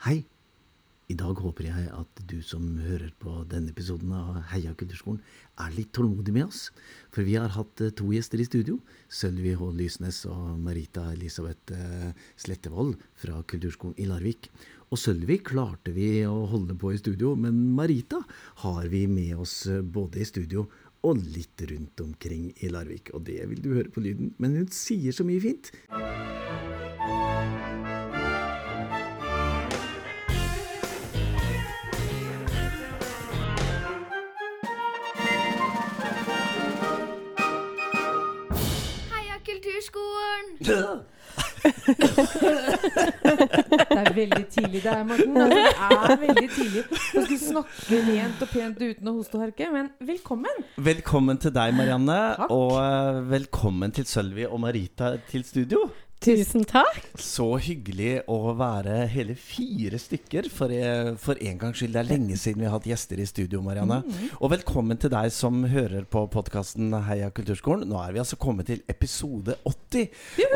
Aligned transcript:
Hei! 0.00 0.22
I 1.12 1.14
dag 1.20 1.36
håper 1.44 1.66
jeg 1.66 1.88
at 1.92 2.20
du 2.30 2.38
som 2.40 2.62
hører 2.80 3.10
på 3.20 3.42
denne 3.50 3.68
episoden 3.68 4.14
av 4.16 4.38
Heia 4.48 4.70
kulturskolen, 4.72 5.18
er 5.60 5.74
litt 5.76 5.90
tålmodig 5.92 6.32
med 6.32 6.46
oss. 6.46 6.62
For 7.12 7.26
vi 7.26 7.34
har 7.36 7.52
hatt 7.52 7.82
eh, 7.84 7.92
to 7.92 8.08
gjester 8.14 8.40
i 8.40 8.46
studio. 8.48 8.78
Sølvi 9.12 9.52
H. 9.60 9.68
Lysnes 9.76 10.22
og 10.30 10.56
Marita 10.64 11.04
Elisabeth 11.12 11.76
eh, 11.76 12.16
Slettevold 12.40 12.96
fra 13.20 13.42
Kulturskolen 13.44 14.00
i 14.00 14.08
Larvik. 14.08 14.48
Og 14.88 15.04
Sølvi 15.04 15.36
klarte 15.44 15.92
vi 15.92 16.08
å 16.24 16.46
holde 16.48 16.80
på 16.80 16.94
i 16.94 17.02
studio, 17.04 17.36
men 17.36 17.60
Marita 17.76 18.24
har 18.64 18.88
vi 18.88 19.04
med 19.04 19.36
oss 19.44 19.66
eh, 19.68 19.84
både 19.84 20.24
i 20.24 20.30
studio 20.32 20.64
og 21.04 21.20
litt 21.36 21.60
rundt 21.68 22.08
omkring 22.08 22.54
i 22.56 22.72
Larvik. 22.72 23.12
Og 23.12 23.28
det 23.28 23.42
vil 23.52 23.60
du 23.60 23.74
høre 23.74 23.92
på 23.92 24.08
lyden, 24.08 24.32
men 24.40 24.62
hun 24.62 24.72
sier 24.72 25.12
så 25.12 25.28
mye 25.28 25.44
fint. 25.44 25.74
Det 40.60 40.74
er 43.96 44.12
veldig 44.14 44.44
tidlig 44.52 44.82
det 44.82 44.92
er, 44.92 45.04
Morten. 45.08 45.36
Altså, 45.36 45.58
det 45.60 46.10
er 46.10 46.20
veldig 46.26 46.48
tidlig 46.54 46.82
Du 46.90 47.24
skal 47.24 47.38
snakke 47.42 48.00
rent 48.08 48.44
og 48.44 48.52
pent 48.52 48.82
uten 48.82 49.10
å 49.10 49.14
hoste 49.16 49.38
og 49.38 49.44
harke. 49.46 49.70
Men 49.72 49.90
velkommen! 50.12 50.56
Velkommen 50.90 51.40
til 51.40 51.54
deg, 51.56 51.72
Marianne. 51.76 52.18
Takk. 52.42 52.52
Og 52.54 52.76
eh, 52.82 53.20
velkommen 53.30 53.96
til 53.96 54.08
Sølvi 54.10 54.44
og 54.48 54.60
Marita 54.66 55.14
til 55.30 55.44
studio. 55.48 55.86
Tusen 56.20 56.66
takk. 56.68 56.98
Så 57.16 57.46
hyggelig 57.64 58.18
å 58.28 58.52
være 58.52 59.06
hele 59.08 59.32
fire 59.40 59.96
stykker 59.96 60.50
for, 60.52 60.68
eh, 60.68 61.14
for 61.16 61.32
en 61.40 61.56
gangs 61.56 61.78
skyld. 61.80 61.94
Det 61.94 62.00
er 62.02 62.10
lenge 62.10 62.36
siden 62.36 62.60
vi 62.60 62.66
har 62.68 62.76
hatt 62.76 62.84
gjester 62.84 63.18
i 63.18 63.24
studio, 63.24 63.62
Marianne. 63.62 64.04
Og 64.38 64.50
velkommen 64.50 65.00
til 65.00 65.08
deg 65.08 65.32
som 65.32 65.64
hører 65.64 66.04
på 66.04 66.28
podkasten 66.28 66.92
Heia 67.06 67.30
kulturskolen. 67.30 67.88
Nå 67.88 67.96
er 68.06 68.12
vi 68.12 68.18
altså 68.20 68.36
kommet 68.36 68.66
til 68.66 68.82
episode 68.86 69.56
80. 69.64 70.10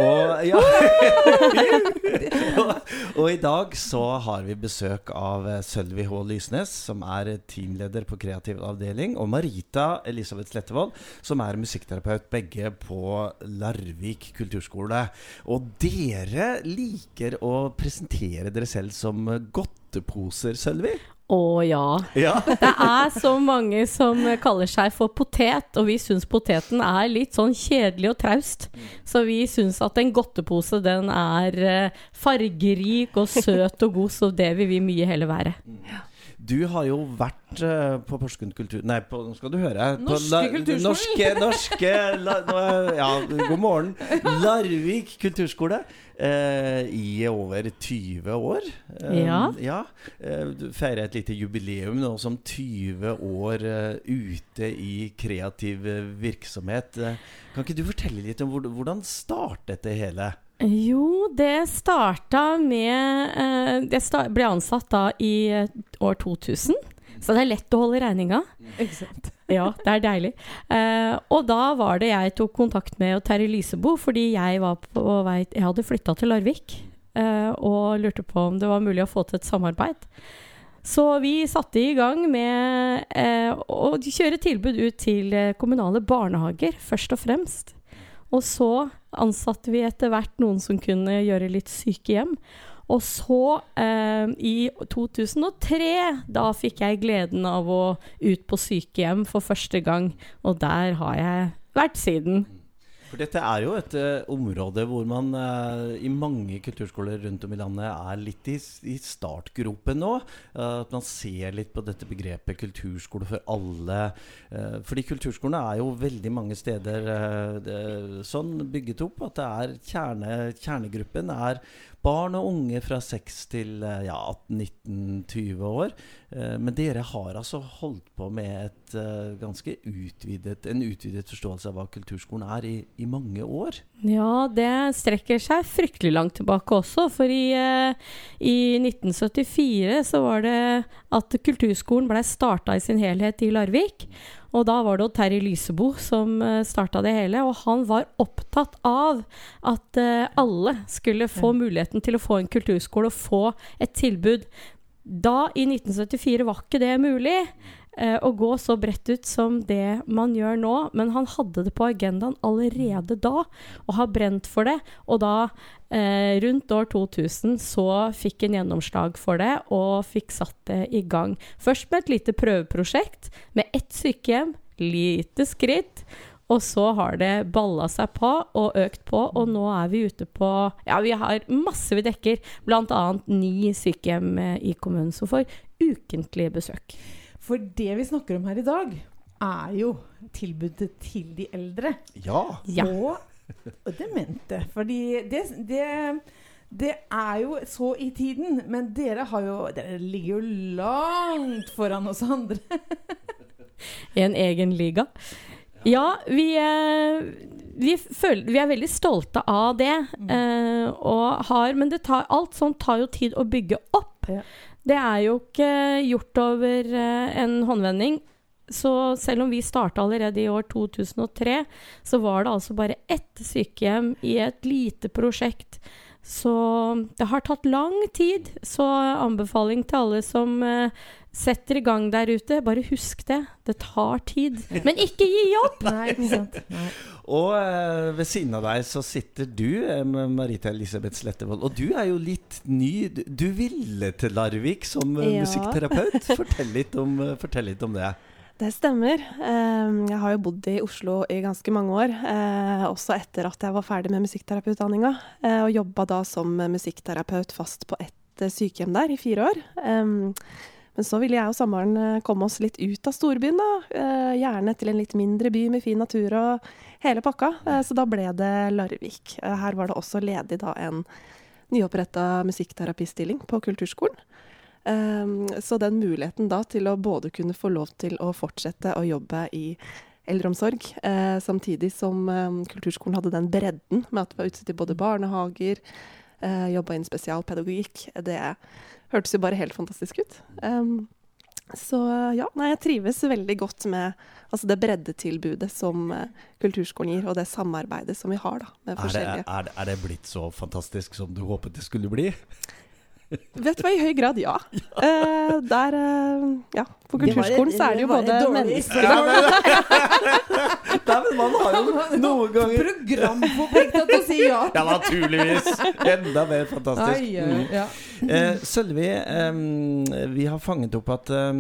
Og, 0.05 0.45
ja. 0.45 0.61
og, 2.61 2.77
og 3.17 3.33
i 3.33 3.41
dag 3.41 3.73
så 3.73 4.21
har 4.21 4.43
vi 4.43 4.55
besøk 4.67 5.09
av 5.17 5.49
eh, 5.49 5.63
Sølvi 5.63 6.05
H. 6.05 6.13
Lysnes, 6.29 6.69
som 6.69 7.01
er 7.01 7.39
teamleder 7.49 8.05
på 8.05 8.21
kreativ 8.21 8.61
avdeling, 8.61 9.17
og 9.17 9.33
Marita 9.33 10.03
Elisabeth 10.05 10.53
Slettevold, 10.53 10.93
som 11.23 11.41
er 11.41 11.57
musikkterapeut, 11.57 12.29
begge 12.29 12.69
på 12.85 13.33
Larvik 13.49 14.35
kulturskole. 14.37 15.09
Og 15.49 15.54
dere 15.81 16.59
liker 16.67 17.39
å 17.45 17.71
presentere 17.77 18.53
dere 18.55 18.69
selv 18.69 18.95
som 18.95 19.27
godteposer, 19.55 20.57
Sølvi? 20.59 20.95
Å 21.33 21.63
ja. 21.65 21.85
Ja. 22.21 22.35
Det 22.61 22.71
er 22.71 23.13
så 23.15 23.33
mange 23.41 23.87
som 23.89 24.21
kaller 24.43 24.69
seg 24.69 24.93
for 24.93 25.13
potet, 25.17 25.71
og 25.81 25.89
vi 25.89 25.97
syns 26.01 26.27
poteten 26.29 26.83
er 26.85 27.09
litt 27.09 27.37
sånn 27.37 27.55
kjedelig 27.57 28.11
og 28.13 28.19
traust. 28.21 28.67
Så 29.09 29.25
vi 29.25 29.41
syns 29.49 29.81
at 29.85 29.97
en 30.01 30.13
godtepose 30.15 30.83
den 30.85 31.09
er 31.13 31.57
eh, 31.65 32.03
fargerik 32.13 33.17
og 33.21 33.31
søt 33.33 33.87
og 33.87 33.97
god, 33.97 34.13
så 34.13 34.31
det 34.37 34.53
vil 34.61 34.69
vi 34.77 34.83
mye 34.85 35.09
heller 35.09 35.33
være. 35.33 35.55
Du 36.45 36.67
har 36.69 36.85
jo 36.85 36.99
vært 37.17 37.61
uh, 37.65 37.97
på 38.05 38.19
Porsgrunn 38.21 38.53
kultur... 38.57 38.83
Nei, 38.85 38.99
på, 39.09 39.23
nå 39.25 39.33
skal 39.39 39.53
du 39.53 39.57
høre. 39.63 39.95
På 40.01 40.13
Norske 40.13 40.51
kulturskolen. 40.53 40.85
Norske, 40.85 41.29
norske 41.41 41.93
la, 42.21 42.35
Ja, 42.99 43.09
god 43.25 43.61
morgen. 43.63 43.95
Larvik 44.45 45.15
kulturskole. 45.23 45.81
Uh, 46.15 46.85
I 46.93 47.25
over 47.31 47.71
20 47.73 48.29
år. 48.37 48.69
Um, 49.01 49.17
Ja. 49.23 49.41
ja. 49.63 49.81
Uh, 50.21 50.53
du 50.59 50.69
feirer 50.77 51.09
et 51.09 51.17
lite 51.17 51.37
jubileum 51.39 51.97
nå 52.03 52.13
som 52.21 52.37
20 52.37 53.17
år 53.25 53.65
ute 54.05 54.69
i 54.69 55.13
kreativ 55.17 55.89
virksomhet. 56.21 57.01
Kan 57.55 57.65
ikke 57.65 57.79
du 57.81 57.87
fortelle 57.89 58.27
litt 58.27 58.45
om 58.45 58.53
hvordan 58.53 59.01
startet 59.07 59.87
det 59.87 59.97
hele? 60.03 60.35
Jo, 60.63 61.29
det 61.35 61.67
starta 61.67 62.57
med 62.63 63.33
eh, 63.35 63.79
Jeg 63.91 64.05
sta 64.07 64.25
ble 64.31 64.47
ansatt 64.55 64.87
da 64.93 65.09
i 65.19 65.51
eh, 65.51 65.73
år 65.99 66.15
2000, 66.23 66.79
så 67.19 67.35
det 67.35 67.43
er 67.43 67.51
lett 67.51 67.75
å 67.75 67.81
holde 67.83 68.03
regninga. 68.05 68.43
Ikke 68.77 69.01
sant? 69.03 69.33
Ja, 69.51 69.73
det 69.83 69.91
er 69.97 70.01
deilig. 70.01 70.31
Uh, 70.73 71.19
og 71.35 71.45
da 71.51 71.75
var 71.77 71.99
det 72.01 72.09
jeg 72.09 72.33
tok 72.39 72.55
kontakt 72.57 72.97
med 73.01 73.21
Terje 73.27 73.51
Lysebo, 73.51 73.93
fordi 74.01 74.31
jeg 74.33 74.63
var 74.63 74.79
på 74.81 75.19
vei 75.27 75.43
Jeg 75.43 75.67
hadde 75.67 75.85
flytta 75.85 76.15
til 76.17 76.33
Larvik 76.33 76.79
uh, 77.19 77.53
og 77.59 78.01
lurte 78.01 78.25
på 78.25 78.49
om 78.49 78.57
det 78.61 78.71
var 78.71 78.85
mulig 78.85 79.05
å 79.05 79.11
få 79.11 79.27
til 79.29 79.41
et 79.41 79.49
samarbeid. 79.49 80.09
Så 80.85 81.05
vi 81.25 81.47
satte 81.49 81.81
i 81.81 81.95
gang 81.97 82.27
med 82.29 83.07
uh, 83.17 83.57
å 83.73 83.95
kjøre 83.97 84.41
tilbud 84.43 84.77
ut 84.77 84.99
til 85.01 85.33
eh, 85.33 85.55
kommunale 85.57 86.03
barnehager, 86.05 86.77
først 86.77 87.15
og 87.17 87.23
fremst. 87.23 87.73
Og 88.33 88.45
så 88.47 88.89
ansatte 89.15 89.73
vi 89.75 89.85
etter 89.87 90.13
hvert 90.13 90.33
noen 90.43 90.61
som 90.63 90.81
kunne 90.81 91.21
gjøre 91.23 91.51
litt 91.53 91.71
sykehjem. 91.71 92.35
Og 92.93 93.01
så, 93.01 93.63
eh, 93.81 94.29
i 94.37 94.71
2003, 94.93 96.25
da 96.29 96.51
fikk 96.53 96.83
jeg 96.85 97.01
gleden 97.01 97.47
av 97.49 97.65
å 97.67 97.97
ut 98.21 98.47
på 98.47 98.57
sykehjem 98.61 99.25
for 99.27 99.41
første 99.41 99.81
gang. 99.81 100.13
Og 100.45 100.59
der 100.61 100.93
har 101.01 101.15
jeg 101.17 101.53
vært 101.75 101.97
siden. 101.97 102.45
For 103.15 103.23
dette 103.23 103.39
er 103.39 103.63
jo 103.63 103.77
et 103.79 103.93
uh, 103.95 104.25
område 104.35 104.83
hvor 104.91 105.05
man 105.07 105.29
uh, 105.39 105.93
i 105.95 106.09
mange 106.11 106.57
kulturskoler 106.65 107.21
rundt 107.23 107.45
om 107.47 107.53
i 107.55 107.59
landet 107.61 107.87
er 107.87 108.19
litt 108.19 108.51
i, 108.51 108.57
i 108.91 108.95
startgropen 108.99 110.01
nå. 110.03 110.17
Uh, 110.51 110.81
at 110.81 110.91
man 110.91 111.05
ser 111.07 111.55
litt 111.55 111.71
på 111.71 111.85
dette 111.87 112.09
begrepet 112.11 112.59
kulturskole 112.59 113.29
for 113.31 113.47
alle. 113.55 114.01
Fordi 114.89 115.07
kulturskolene 115.07 115.63
er 115.63 115.79
jo 115.79 115.93
veldig 116.01 116.33
mange 116.35 116.59
steder 116.59 117.07
det, 117.63 117.79
sånn 118.27 118.57
bygget 118.73 119.05
opp 119.07 119.29
at 119.29 119.39
det 119.39 119.47
er 119.47 119.77
kjerne, 119.93 120.39
kjernegruppen 120.59 121.31
er 121.35 121.63
barn 122.05 122.37
og 122.39 122.49
unge 122.51 122.81
fra 122.85 122.99
6 123.03 123.39
til 123.53 123.85
eh, 123.85 124.05
ja, 124.09 124.17
18-19-20 124.53 125.65
år. 125.69 125.95
Eh, 126.35 126.55
Men 126.61 126.77
dere 126.77 127.05
har 127.09 127.39
altså 127.41 127.61
holdt 127.81 128.11
på 128.19 128.29
med 128.35 128.51
et 128.67 128.97
eh, 129.01 129.33
ganske 129.41 129.77
utvidet, 129.89 130.69
en 130.71 130.85
utvidet 130.85 131.33
forståelse 131.33 131.71
av 131.71 131.79
hva 131.79 131.87
kulturskolen 131.95 132.47
er 132.59 132.69
i, 132.69 132.75
i 133.01 133.09
mange 133.09 133.45
år. 133.45 133.81
Ja, 134.05 134.47
det 134.53 134.71
strekker 135.01 135.41
seg 135.43 135.67
fryktelig 135.69 136.15
langt 136.15 136.37
tilbake 136.41 136.81
også. 136.83 137.09
For 137.13 137.31
i, 137.31 137.55
i 137.55 138.57
1974 138.83 140.05
så 140.13 140.23
var 140.25 140.45
det 140.45 140.61
at 141.15 141.41
kulturskolen 141.45 142.11
blei 142.11 142.25
starta 142.27 142.77
i 142.77 142.85
sin 142.85 143.01
helhet 143.01 143.45
i 143.45 143.53
Larvik. 143.55 144.09
Og 144.55 144.67
da 144.69 144.77
var 144.87 145.01
det 145.01 145.11
Terje 145.17 145.43
Lysebo 145.43 145.91
som 145.99 146.37
uh, 146.43 146.63
starta 146.67 147.03
det 147.05 147.15
hele. 147.17 147.43
Og 147.43 147.57
han 147.65 147.83
var 147.89 148.07
opptatt 148.23 148.79
av 148.87 149.25
at 149.67 149.99
eh, 150.01 150.31
alle 150.39 150.77
skulle 150.91 151.31
få 151.31 151.51
muligheten 151.57 152.03
til 152.05 152.17
å 152.17 152.23
få 152.23 152.39
en 152.41 152.51
kulturskole 152.51 153.11
og 153.11 153.17
få 153.17 153.43
et 153.83 153.95
tilbud. 153.99 154.47
Da, 155.05 155.51
i 155.59 155.67
1974, 155.67 156.47
var 156.47 156.63
ikke 156.63 156.81
det 156.81 156.95
mulig 157.03 157.37
eh, 157.97 158.17
å 158.19 158.33
gå 158.37 158.51
så 158.61 158.77
bredt 158.81 159.09
ut 159.11 159.29
som 159.29 159.61
det 159.69 160.03
man 160.07 160.35
gjør 160.37 160.59
nå. 160.61 160.75
Men 160.97 161.13
han 161.15 161.29
hadde 161.31 161.67
det 161.67 161.75
på 161.77 161.89
agendaen 161.91 162.37
allerede 162.47 163.19
da, 163.21 163.45
og 163.87 163.97
har 163.99 164.13
brent 164.15 164.51
for 164.51 164.69
det. 164.69 164.79
Og 165.07 165.23
da, 165.25 165.49
eh, 165.91 166.41
rundt 166.45 166.75
år 166.75 166.91
2000, 166.93 167.59
så 167.63 168.11
fikk 168.15 168.47
han 168.47 168.59
gjennomslag 168.59 169.19
for 169.21 169.39
det, 169.39 169.63
og 169.71 170.05
fikk 170.05 170.35
satt 170.35 170.57
det 170.67 170.89
i 170.93 171.03
gang. 171.03 171.37
Først 171.59 171.91
med 171.91 172.05
et 172.05 172.15
lite 172.19 172.37
prøveprosjekt, 172.37 173.31
med 173.55 173.67
ett 173.73 173.91
sykehjem, 173.93 174.55
lite 174.79 175.47
skritt. 175.47 176.05
Og 176.53 176.61
så 176.63 176.91
har 176.99 177.17
det 177.17 177.33
balla 177.55 177.87
seg 177.89 178.13
på 178.19 178.31
og 178.45 178.77
økt 178.77 179.05
på, 179.09 179.23
og 179.33 179.49
nå 179.49 179.65
er 179.73 179.89
vi 179.93 180.05
ute 180.05 180.27
på 180.29 180.51
Ja, 180.85 181.01
vi 181.01 181.15
har 181.17 181.41
masse 181.49 181.97
vi 181.97 182.05
dekker, 182.05 182.41
bl.a. 182.69 183.05
ni 183.33 183.73
sykehjem 183.73 184.39
eh, 184.39 184.57
i 184.61 184.75
kommunen 184.77 185.13
som 185.15 185.31
får 185.31 185.49
ukentlige 185.81 186.53
besøk. 186.59 186.99
For 187.45 187.61
det 187.61 187.93
vi 187.99 188.07
snakker 188.09 188.39
om 188.39 188.49
her 188.49 188.61
i 188.61 188.65
dag, 188.65 188.95
er 189.45 189.77
jo 189.77 189.93
tilbudet 190.35 190.95
til 191.03 191.35
de 191.37 191.49
eldre. 191.53 191.97
Ja. 192.25 192.45
Ja. 192.65 192.87
Og, 192.89 193.91
demente. 193.99 194.63
Fordi 194.73 195.27
det, 195.29 195.43
det, 195.69 195.85
det 196.73 196.93
er 197.13 197.43
jo 197.43 197.59
så 197.69 197.93
i 198.01 198.09
tiden, 198.17 198.63
men 198.73 198.93
dere, 198.97 199.27
har 199.29 199.45
jo, 199.45 199.59
dere 199.77 199.99
ligger 200.01 200.39
jo 200.39 200.79
langt 200.81 201.75
foran 201.77 202.09
oss 202.09 202.23
andre. 202.25 202.61
I 204.17 204.25
en 204.25 204.37
egen 204.39 204.73
liga. 204.79 205.05
Ja, 205.85 206.15
vi, 206.25 206.55
eh, 206.57 207.27
vi, 207.77 207.99
føler, 207.99 208.47
vi 208.49 208.61
er 208.63 208.71
veldig 208.71 208.89
stolte 208.89 209.43
av 209.45 209.77
det. 209.77 209.97
Mm. 210.17 210.95
og 210.97 211.45
har, 211.51 211.75
men 211.77 211.93
det 211.93 212.07
tar, 212.09 212.25
alt 212.33 212.57
sånt 212.57 212.79
tar 212.81 213.03
jo 213.03 213.11
tid 213.13 213.37
å 213.37 213.45
bygge 213.45 213.83
opp. 213.93 214.31
Ja. 214.33 214.41
Det 214.85 214.97
er 215.01 215.19
jo 215.25 215.39
ikke 215.41 215.73
gjort 216.11 216.41
over 216.43 216.95
eh, 217.01 217.37
en 217.43 217.63
håndvending. 217.69 218.21
Så 218.69 219.17
selv 219.21 219.45
om 219.45 219.53
vi 219.53 219.61
starta 219.65 220.03
allerede 220.03 220.41
i 220.41 220.49
år 220.49 220.65
2003, 220.73 221.65
så 222.03 222.21
var 222.21 222.45
det 222.45 222.55
altså 222.55 222.77
bare 222.77 222.97
ett 223.13 223.45
sykehjem 223.45 224.15
i 224.25 224.39
et 224.41 224.65
lite 224.65 225.11
prosjekt 225.13 225.83
Så 226.25 226.55
det 227.19 227.29
har 227.29 227.45
tatt 227.45 227.67
lang 227.69 227.93
tid. 228.17 228.49
Så 228.63 228.85
anbefaling 228.89 229.85
til 229.85 230.01
alle 230.01 230.23
som 230.25 230.57
setter 231.35 231.81
i 231.81 231.83
gang 231.85 232.07
der 232.15 232.31
ute, 232.31 232.61
bare 232.65 232.83
husk 232.87 233.25
det. 233.29 233.41
Det 233.67 233.75
tar 233.83 234.21
tid. 234.29 234.61
Men 234.85 234.99
ikke 235.03 235.27
gi 235.27 235.45
opp! 235.65 235.83
Nei, 235.89 236.13
ikke 236.15 236.29
sant. 236.31 236.59
Nei. 236.71 236.87
Og 237.35 237.55
eh, 237.57 238.11
ved 238.19 238.29
siden 238.29 238.53
av 238.59 238.67
deg 238.67 238.83
så 238.85 239.01
sitter 239.05 239.49
du, 239.49 239.69
eh, 239.89 240.03
med 240.05 240.35
Marita 240.37 240.69
Elisabeth 240.71 241.17
Slettevold. 241.23 241.65
Og 241.65 241.73
du 241.79 241.89
er 241.97 242.11
jo 242.11 242.19
litt 242.21 242.61
ny. 242.69 243.09
Du, 243.25 243.47
ville 243.57 244.11
til 244.21 244.35
Larvik 244.37 244.85
som 244.89 245.17
eh, 245.19 245.31
Ja. 245.39 245.47
musikkterapeut. 245.47 246.21
Fortell 246.41 246.71
litt, 246.77 246.95
om, 247.01 247.17
fortell 247.41 247.71
litt 247.73 247.83
om 247.87 247.97
det. 247.97 248.13
Det 248.61 248.69
stemmer. 248.77 249.19
Eh, 249.43 249.97
Jeg 250.13 250.21
har 250.23 250.35
jo 250.37 250.43
bodd 250.45 250.69
i 250.71 250.77
Oslo 250.85 251.23
i 251.33 251.41
ganske 251.43 251.73
mange 251.75 251.97
år, 252.05 252.13
eh, 252.31 252.85
også 252.87 253.17
etter 253.17 253.49
at 253.49 253.67
jeg 253.67 253.75
var 253.75 253.83
ferdig 253.89 254.13
med 254.15 254.23
musikkterapeututdanninga, 254.29 255.11
eh, 255.43 255.63
og 255.65 255.73
jobba 255.75 256.05
da 256.13 256.21
som 256.29 256.53
musikkterapeut 256.61 257.57
fast 257.57 257.89
på 257.91 257.99
ett 258.05 258.45
eh, 258.45 258.53
sykehjem 258.53 258.95
der 258.95 259.17
i 259.17 259.19
fire 259.19 259.49
år. 259.51 259.65
Men 260.95 261.07
så 261.07 261.19
ville 261.19 261.39
jeg 261.39 261.51
og 261.51 261.57
samboeren 261.59 261.97
eh, 261.99 262.21
komme 262.27 262.47
oss 262.47 262.61
litt 262.63 262.79
ut 262.79 263.09
av 263.11 263.15
storbyen, 263.17 263.59
da. 263.59 263.71
Eh, 263.99 264.35
Gjerne 264.39 264.75
til 264.79 264.93
en 264.93 265.01
litt 265.01 265.17
mindre 265.19 265.51
by 265.55 265.65
med 265.75 265.83
fin 265.83 265.99
natur 265.99 266.37
og 266.39 266.69
hele 267.03 267.25
pakka. 267.25 267.51
Eh, 267.67 267.81
Så 267.83 267.97
da 267.99 268.07
ble 268.07 268.29
det 268.39 268.53
Larvik. 268.75 269.39
Her 269.43 269.75
var 269.75 269.91
det 269.91 269.99
også 269.99 270.23
ledig 270.23 270.61
da 270.63 270.75
en 270.79 271.03
nyoppretta 271.75 272.45
musikkterapistilling 272.47 273.41
på 273.51 273.61
kulturskolen. 273.65 274.21
Så 275.65 275.79
den 275.81 275.97
muligheten 275.97 276.51
da 276.53 276.59
til 276.69 276.85
å 276.91 276.93
både 277.01 277.31
kunne 277.33 277.55
få 277.57 277.71
lov 277.73 277.95
til 277.97 278.19
å 278.21 278.35
fortsette 278.37 278.93
å 278.93 279.01
jobbe 279.09 279.47
i 279.57 279.79
eldreomsorg, 280.29 280.85
samtidig 281.41 281.89
som 281.97 282.29
kulturskolen 282.69 283.17
hadde 283.17 283.33
den 283.33 283.49
bredden 283.49 284.05
med 284.11 284.21
at 284.21 284.35
det 284.35 284.39
var 284.43 284.51
utstyrt 284.51 284.75
i 284.75 284.77
både 284.77 284.97
barnehager, 285.01 285.81
eh, 286.45 286.69
jobba 286.75 286.95
innen 286.95 287.09
spesialpedagogikk, 287.09 288.11
det 288.29 288.39
hørtes 289.13 289.35
jo 289.35 289.41
bare 289.45 289.59
helt 289.59 289.75
fantastisk 289.77 290.19
ut. 290.23 290.39
Um, 290.63 291.09
så 291.75 291.97
ja, 292.37 292.45
nei, 292.61 292.69
jeg 292.75 292.81
trives 292.85 293.23
veldig 293.25 293.55
godt 293.59 293.87
med 293.89 294.13
altså 294.53 294.69
det 294.69 294.77
breddetilbudet 294.83 295.71
som 295.73 296.11
eh, 296.13 296.27
kulturskolen 296.63 297.17
gir, 297.17 297.25
og 297.31 297.35
det 297.39 297.47
samarbeidet 297.49 298.15
som 298.19 298.31
vi 298.31 298.37
har 298.39 298.61
da, 298.61 298.69
med 298.85 298.93
Er 298.93 298.95
det, 298.95 299.03
forskjellige 299.03 299.45
er, 299.49 299.63
det- 299.67 299.73
er 299.81 299.85
det 299.91 299.97
blitt 300.05 300.29
så 300.29 300.45
fantastisk 300.55 301.15
som 301.19 301.33
du 301.35 301.41
håpet 301.49 301.73
det 301.75 301.83
skulle 301.87 302.11
bli? 302.13 302.29
Vet 303.65 303.81
du 303.81 303.83
hva, 303.83 303.91
i 303.91 303.99
høy 304.05 304.13
grad, 304.15 304.39
ja. 304.39 304.59
Eh, 305.05 305.57
der, 305.67 305.97
eh, 305.99 306.45
ja. 306.77 306.85
På 307.11 307.19
kulturskolen 307.19 307.73
så 307.75 307.89
er 307.89 307.97
det 307.99 308.05
jo 308.05 308.13
både 308.13 308.37
mennesker 308.55 309.09
man 311.39 311.55
har 311.61 311.77
jo 311.79 312.19
noen 312.25 312.53
ganger 312.55 312.91
Programforplikta 313.05 314.03
til 314.09 314.17
å 314.17 314.25
si 314.27 314.39
ja. 314.45 314.61
Ja, 314.75 314.83
naturligvis! 314.89 315.69
Enda 316.15 316.45
mer 316.51 316.65
fantastisk. 316.71 317.21
Ai, 317.21 317.37
ai, 317.39 317.45
Mm. 317.45 317.65
ja. 317.73 317.85
Eh, 318.25 318.61
Sølvi, 318.65 319.09
eh, 319.11 320.29
vi 320.33 320.47
har 320.49 320.59
fanget 320.63 320.95
opp 320.99 321.11
at 321.15 321.31
eh, 321.35 321.59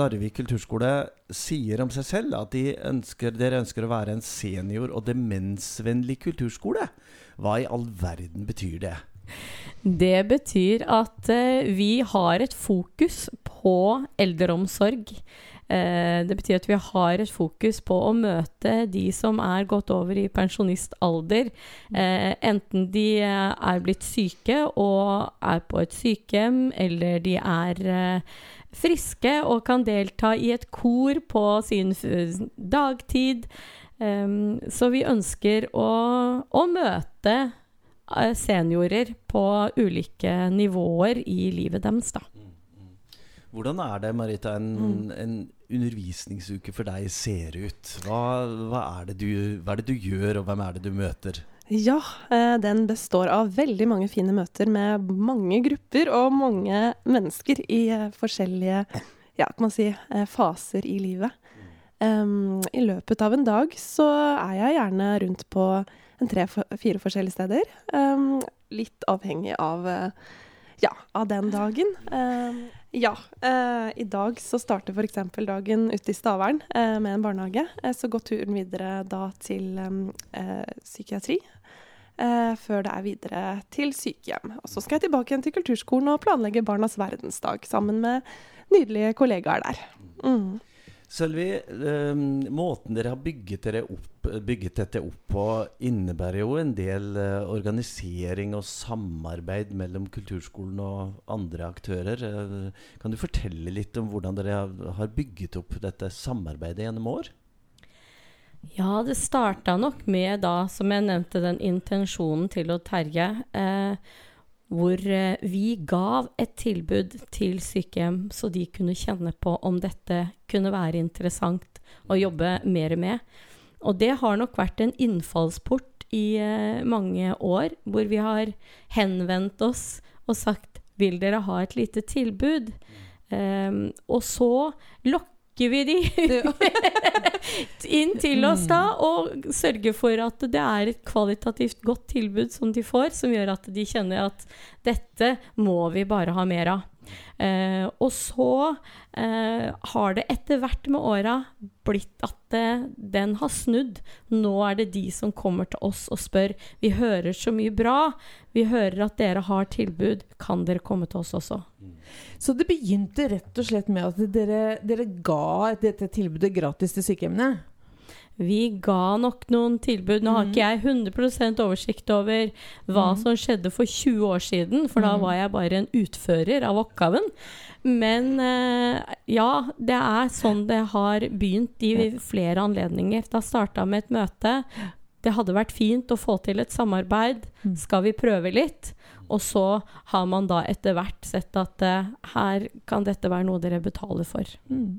Larvik 0.00 0.34
kulturskole 0.40 0.90
sier 1.30 1.82
om 1.84 1.92
seg 1.94 2.04
selv 2.08 2.34
at 2.40 2.50
de 2.56 2.74
ønsker, 2.90 3.36
dere 3.38 3.60
ønsker 3.62 3.86
å 3.86 3.92
være 3.92 4.16
en 4.16 4.24
senior- 4.24 4.90
og 4.90 5.04
demensvennlig 5.06 6.18
kulturskole. 6.26 6.88
Hva 7.40 7.60
i 7.62 7.68
all 7.70 7.86
verden 8.02 8.44
betyr 8.48 8.80
det? 8.82 8.96
Det 9.84 10.24
betyr 10.28 10.82
at 10.90 11.28
eh, 11.32 11.68
vi 11.76 12.00
har 12.02 12.42
et 12.42 12.54
fokus 12.56 13.28
på 13.46 13.76
eldreomsorg. 14.20 15.14
Eh, 15.70 16.26
det 16.26 16.34
betyr 16.34 16.58
at 16.58 16.66
vi 16.66 16.74
har 16.74 17.22
et 17.22 17.30
fokus 17.30 17.78
på 17.86 17.94
å 18.08 18.14
møte 18.16 18.72
de 18.90 19.04
som 19.14 19.38
er 19.44 19.68
gått 19.70 19.92
over 19.94 20.18
i 20.18 20.26
pensjonistalder. 20.32 21.52
Eh, 21.94 22.32
enten 22.50 22.88
de 22.90 23.20
eh, 23.22 23.52
er 23.54 23.84
blitt 23.84 24.02
syke 24.02 24.64
og 24.72 25.30
er 25.38 25.62
på 25.70 25.84
et 25.84 25.94
sykehjem, 25.94 26.72
eller 26.74 27.22
de 27.22 27.36
er 27.38 27.82
friske 28.74 29.36
og 29.44 29.62
kan 29.66 29.86
delta 29.86 30.34
i 30.34 30.50
et 30.54 30.66
kor 30.74 31.22
på 31.30 31.44
sin 31.66 31.94
dagtid. 32.56 33.46
Så 34.00 34.86
vi 34.94 35.02
ønsker 35.04 35.66
å, 35.76 35.88
å 36.40 36.62
møte 36.70 37.34
seniorer 38.38 39.10
på 39.28 39.42
ulike 39.76 40.32
nivåer 40.54 41.20
i 41.20 41.50
livet 41.52 41.84
deres, 41.84 42.14
da. 42.16 42.22
Hvordan 43.50 43.82
er 43.84 44.06
det, 44.06 44.14
Marita, 44.16 44.54
en, 44.56 45.10
en 45.12 45.34
undervisningsuke 45.70 46.74
for 46.74 46.88
deg 46.88 47.06
ser 47.12 47.56
ut? 47.56 47.94
Hva, 48.04 48.20
hva, 48.70 48.82
er 49.00 49.14
du, 49.14 49.30
hva 49.62 49.74
er 49.74 49.82
det 49.82 49.92
du 49.92 50.10
gjør, 50.10 50.40
og 50.40 50.48
hvem 50.48 50.62
er 50.66 50.76
det 50.76 50.84
du 50.84 50.92
møter? 50.94 51.42
Ja, 51.70 52.00
eh, 52.34 52.56
den 52.58 52.88
består 52.90 53.30
av 53.30 53.52
veldig 53.54 53.86
mange 53.86 54.08
fine 54.10 54.34
møter 54.34 54.66
med 54.66 55.06
mange 55.14 55.60
grupper 55.62 56.10
og 56.10 56.32
mange 56.34 56.80
mennesker 57.06 57.62
i 57.70 57.84
eh, 57.94 58.08
forskjellige 58.18 58.80
ja, 59.38 59.46
kan 59.46 59.68
man 59.68 59.70
si, 59.70 59.86
eh, 59.86 60.26
faser 60.26 60.86
i 60.86 60.98
livet. 60.98 61.30
Um, 62.00 62.58
I 62.72 62.80
løpet 62.80 63.22
av 63.22 63.36
en 63.36 63.44
dag 63.44 63.74
så 63.78 64.06
er 64.40 64.54
jeg 64.56 64.76
gjerne 64.78 65.08
rundt 65.22 65.44
på 65.52 65.64
tre-fire 66.32 67.00
forskjellige 67.02 67.36
steder. 67.36 67.70
Um, 67.92 68.40
litt 68.72 69.06
avhengig 69.06 69.52
av, 69.60 69.86
ja, 70.80 70.94
av 71.14 71.28
den 71.28 71.52
dagen. 71.52 71.92
Em, 72.08 72.62
ja, 72.90 73.12
eh, 73.40 73.98
i 74.02 74.04
dag 74.04 74.40
så 74.40 74.58
starter 74.58 74.92
f.eks. 74.96 75.18
dagen 75.46 75.90
ute 75.90 76.10
i 76.10 76.14
Stavern 76.14 76.62
eh, 76.74 76.98
med 77.00 77.14
en 77.14 77.22
barnehage. 77.22 77.66
Eh, 77.82 77.92
så 77.94 78.08
går 78.10 78.24
turen 78.26 78.56
videre 78.56 79.02
da 79.06 79.28
til 79.38 79.78
eh, 79.78 80.64
psykiatri. 80.82 81.38
Eh, 82.20 82.54
før 82.60 82.82
det 82.84 82.92
er 82.92 83.04
videre 83.06 83.44
til 83.72 83.94
sykehjem. 83.96 84.56
Og 84.60 84.68
så 84.68 84.82
skal 84.82 84.98
jeg 84.98 85.06
tilbake 85.06 85.32
igjen 85.32 85.44
til 85.46 85.54
kulturskolen 85.56 86.10
og 86.12 86.20
planlegge 86.24 86.64
Barnas 86.66 86.98
verdensdag 87.00 87.64
sammen 87.68 88.02
med 88.02 88.26
nydelige 88.74 89.14
kollegaer 89.16 89.62
der. 89.64 89.80
Mm. 90.26 90.58
Sølvi, 91.10 91.48
eh, 91.58 92.20
måten 92.54 92.94
dere 92.94 93.10
har 93.10 93.18
bygget, 93.18 93.64
dere 93.66 93.80
opp, 93.82 94.28
bygget 94.46 94.76
dette 94.78 95.00
opp 95.02 95.32
på, 95.32 95.46
innebærer 95.82 96.44
jo 96.44 96.52
en 96.60 96.70
del 96.78 97.16
eh, 97.18 97.48
organisering 97.50 98.54
og 98.54 98.62
samarbeid 98.68 99.72
mellom 99.74 100.06
kulturskolen 100.14 100.78
og 100.84 101.18
andre 101.34 101.66
aktører. 101.66 102.22
Eh, 102.28 102.86
kan 103.02 103.10
du 103.10 103.18
fortelle 103.18 103.74
litt 103.74 103.98
om 103.98 104.12
hvordan 104.12 104.38
dere 104.38 104.62
har- 105.00 105.10
bygget 105.10 105.58
opp 105.58 105.80
dette 105.82 106.12
samarbeidet 106.14 106.86
gjennom 106.86 107.10
år? 107.10 107.32
Ja, 108.76 109.02
det 109.02 109.16
starta 109.16 109.74
nok 109.80 110.06
med 110.06 110.42
da, 110.44 110.68
som 110.68 110.92
jeg 110.92 111.08
nevnte, 111.08 111.42
den 111.42 111.58
intensjonen 111.58 112.48
til 112.52 112.70
å 112.70 112.78
Terje. 112.78 113.32
Eh, 113.52 113.96
hvor 114.70 115.02
eh, 115.02 115.40
vi 115.42 115.74
gav 115.88 116.30
et 116.40 116.54
tilbud 116.60 117.16
til 117.34 117.58
sykehjem, 117.62 118.28
så 118.34 118.50
de 118.52 118.64
kunne 118.70 118.96
kjenne 118.98 119.32
på 119.42 119.56
om 119.66 119.80
dette 119.82 120.28
kunne 120.50 120.72
være 120.74 121.00
interessant 121.02 121.80
å 122.10 122.18
jobbe 122.18 122.60
mer 122.64 122.94
med. 123.00 123.24
Og 123.80 123.98
det 123.98 124.14
har 124.20 124.38
nok 124.38 124.58
vært 124.60 124.82
en 124.84 124.94
innfallsport 125.00 126.06
i 126.14 126.38
eh, 126.42 126.82
mange 126.86 127.34
år, 127.34 127.74
hvor 127.84 128.06
vi 128.10 128.20
har 128.22 128.52
henvendt 128.94 129.62
oss 129.64 130.00
og 130.28 130.38
sagt 130.38 130.80
vil 131.00 131.18
dere 131.20 131.42
ha 131.46 131.62
et 131.62 131.76
lite 131.78 132.04
tilbud? 132.06 132.70
Um, 133.30 133.92
og 134.10 134.24
så 134.26 134.72
lokker 135.60 135.68
vi 135.68 135.84
de 135.84 135.98
inn 137.88 138.14
til 138.20 138.44
oss 138.44 138.66
da, 138.68 138.96
og 138.96 139.52
sørge 139.52 139.92
for 139.92 140.16
at 140.22 140.40
det 140.48 140.60
er 140.60 140.90
et 140.92 141.04
kvalitativt 141.04 141.82
godt 141.82 142.08
tilbud 142.08 142.50
som 142.52 142.72
de 142.72 142.82
får, 142.82 143.10
som 143.10 143.32
gjør 143.32 143.52
at 143.54 143.68
de 143.68 143.84
kjenner 143.84 144.30
at 144.30 144.46
dette 144.84 145.36
må 145.56 145.90
vi 145.90 146.04
bare 146.04 146.32
ha 146.32 146.44
mer 146.44 146.66
av. 146.66 146.80
Eh, 147.40 147.86
og 148.02 148.10
så 148.12 148.76
eh, 149.16 149.70
har 149.92 150.16
det 150.16 150.26
etter 150.32 150.60
hvert 150.60 150.90
med 150.92 151.00
åra 151.00 151.36
blitt 151.88 152.26
at 152.26 152.56
eh, 152.56 152.84
den 152.96 153.36
har 153.40 153.52
snudd. 153.54 154.02
Nå 154.34 154.52
er 154.66 154.76
det 154.80 154.90
de 154.96 155.06
som 155.14 155.32
kommer 155.32 155.70
til 155.70 155.80
oss 155.88 156.06
og 156.12 156.20
spør. 156.20 156.54
Vi 156.84 156.92
hører 156.98 157.32
så 157.36 157.54
mye 157.54 157.72
bra. 157.72 158.12
Vi 158.56 158.66
hører 158.68 159.06
at 159.06 159.16
dere 159.20 159.46
har 159.48 159.70
tilbud. 159.72 160.26
Kan 160.42 160.66
dere 160.68 160.84
komme 160.84 161.08
til 161.08 161.22
oss 161.22 161.32
også? 161.38 161.62
Så 162.40 162.52
det 162.58 162.66
begynte 162.68 163.28
rett 163.30 163.58
og 163.60 163.66
slett 163.68 163.88
med 163.92 164.10
at 164.10 164.32
dere, 164.34 164.78
dere 164.84 165.06
ga 165.24 165.74
dette 165.80 166.10
tilbudet 166.12 166.52
gratis 166.56 166.96
til 166.96 167.06
sykehjemmene? 167.06 167.69
Vi 168.40 168.60
ga 168.80 169.16
nok 169.20 169.44
noen 169.52 169.76
tilbud. 169.82 170.24
Nå 170.24 170.32
har 170.32 170.46
ikke 170.48 170.62
jeg 170.62 170.80
100 170.80 171.60
oversikt 171.60 172.12
over 172.14 172.52
hva 172.88 173.10
som 173.20 173.36
skjedde 173.36 173.72
for 173.74 173.84
20 173.84 174.24
år 174.30 174.44
siden, 174.44 174.86
for 174.88 175.04
da 175.04 175.16
var 175.20 175.36
jeg 175.36 175.52
bare 175.52 175.82
en 175.82 175.90
utfører 176.00 176.64
av 176.64 176.80
oppgaven. 176.80 177.26
Men 177.84 178.32
eh, 178.40 179.16
ja, 179.32 179.50
det 179.76 179.98
er 179.98 180.32
sånn 180.32 180.66
det 180.68 180.80
har 180.94 181.28
begynt 181.28 181.84
i 181.84 181.94
flere 182.20 182.64
anledninger. 182.64 183.28
Da 183.28 183.44
starta 183.44 183.84
med 183.88 184.06
et 184.06 184.16
møte. 184.16 184.56
Det 185.20 185.36
hadde 185.36 185.56
vært 185.56 185.76
fint 185.76 186.12
å 186.12 186.16
få 186.20 186.38
til 186.44 186.64
et 186.64 186.72
samarbeid. 186.72 187.44
Skal 187.76 188.08
vi 188.08 188.16
prøve 188.16 188.52
litt? 188.56 188.94
Og 189.30 189.42
så 189.44 189.64
har 190.12 190.26
man 190.30 190.48
da 190.50 190.62
etter 190.68 190.96
hvert 190.98 191.26
sett 191.26 191.56
at 191.58 191.84
uh, 191.86 192.10
her 192.34 192.66
kan 192.90 193.06
dette 193.06 193.30
være 193.30 193.46
noe 193.48 193.62
dere 193.62 193.80
betaler 193.82 194.26
for. 194.28 194.46
Mm. 194.72 194.98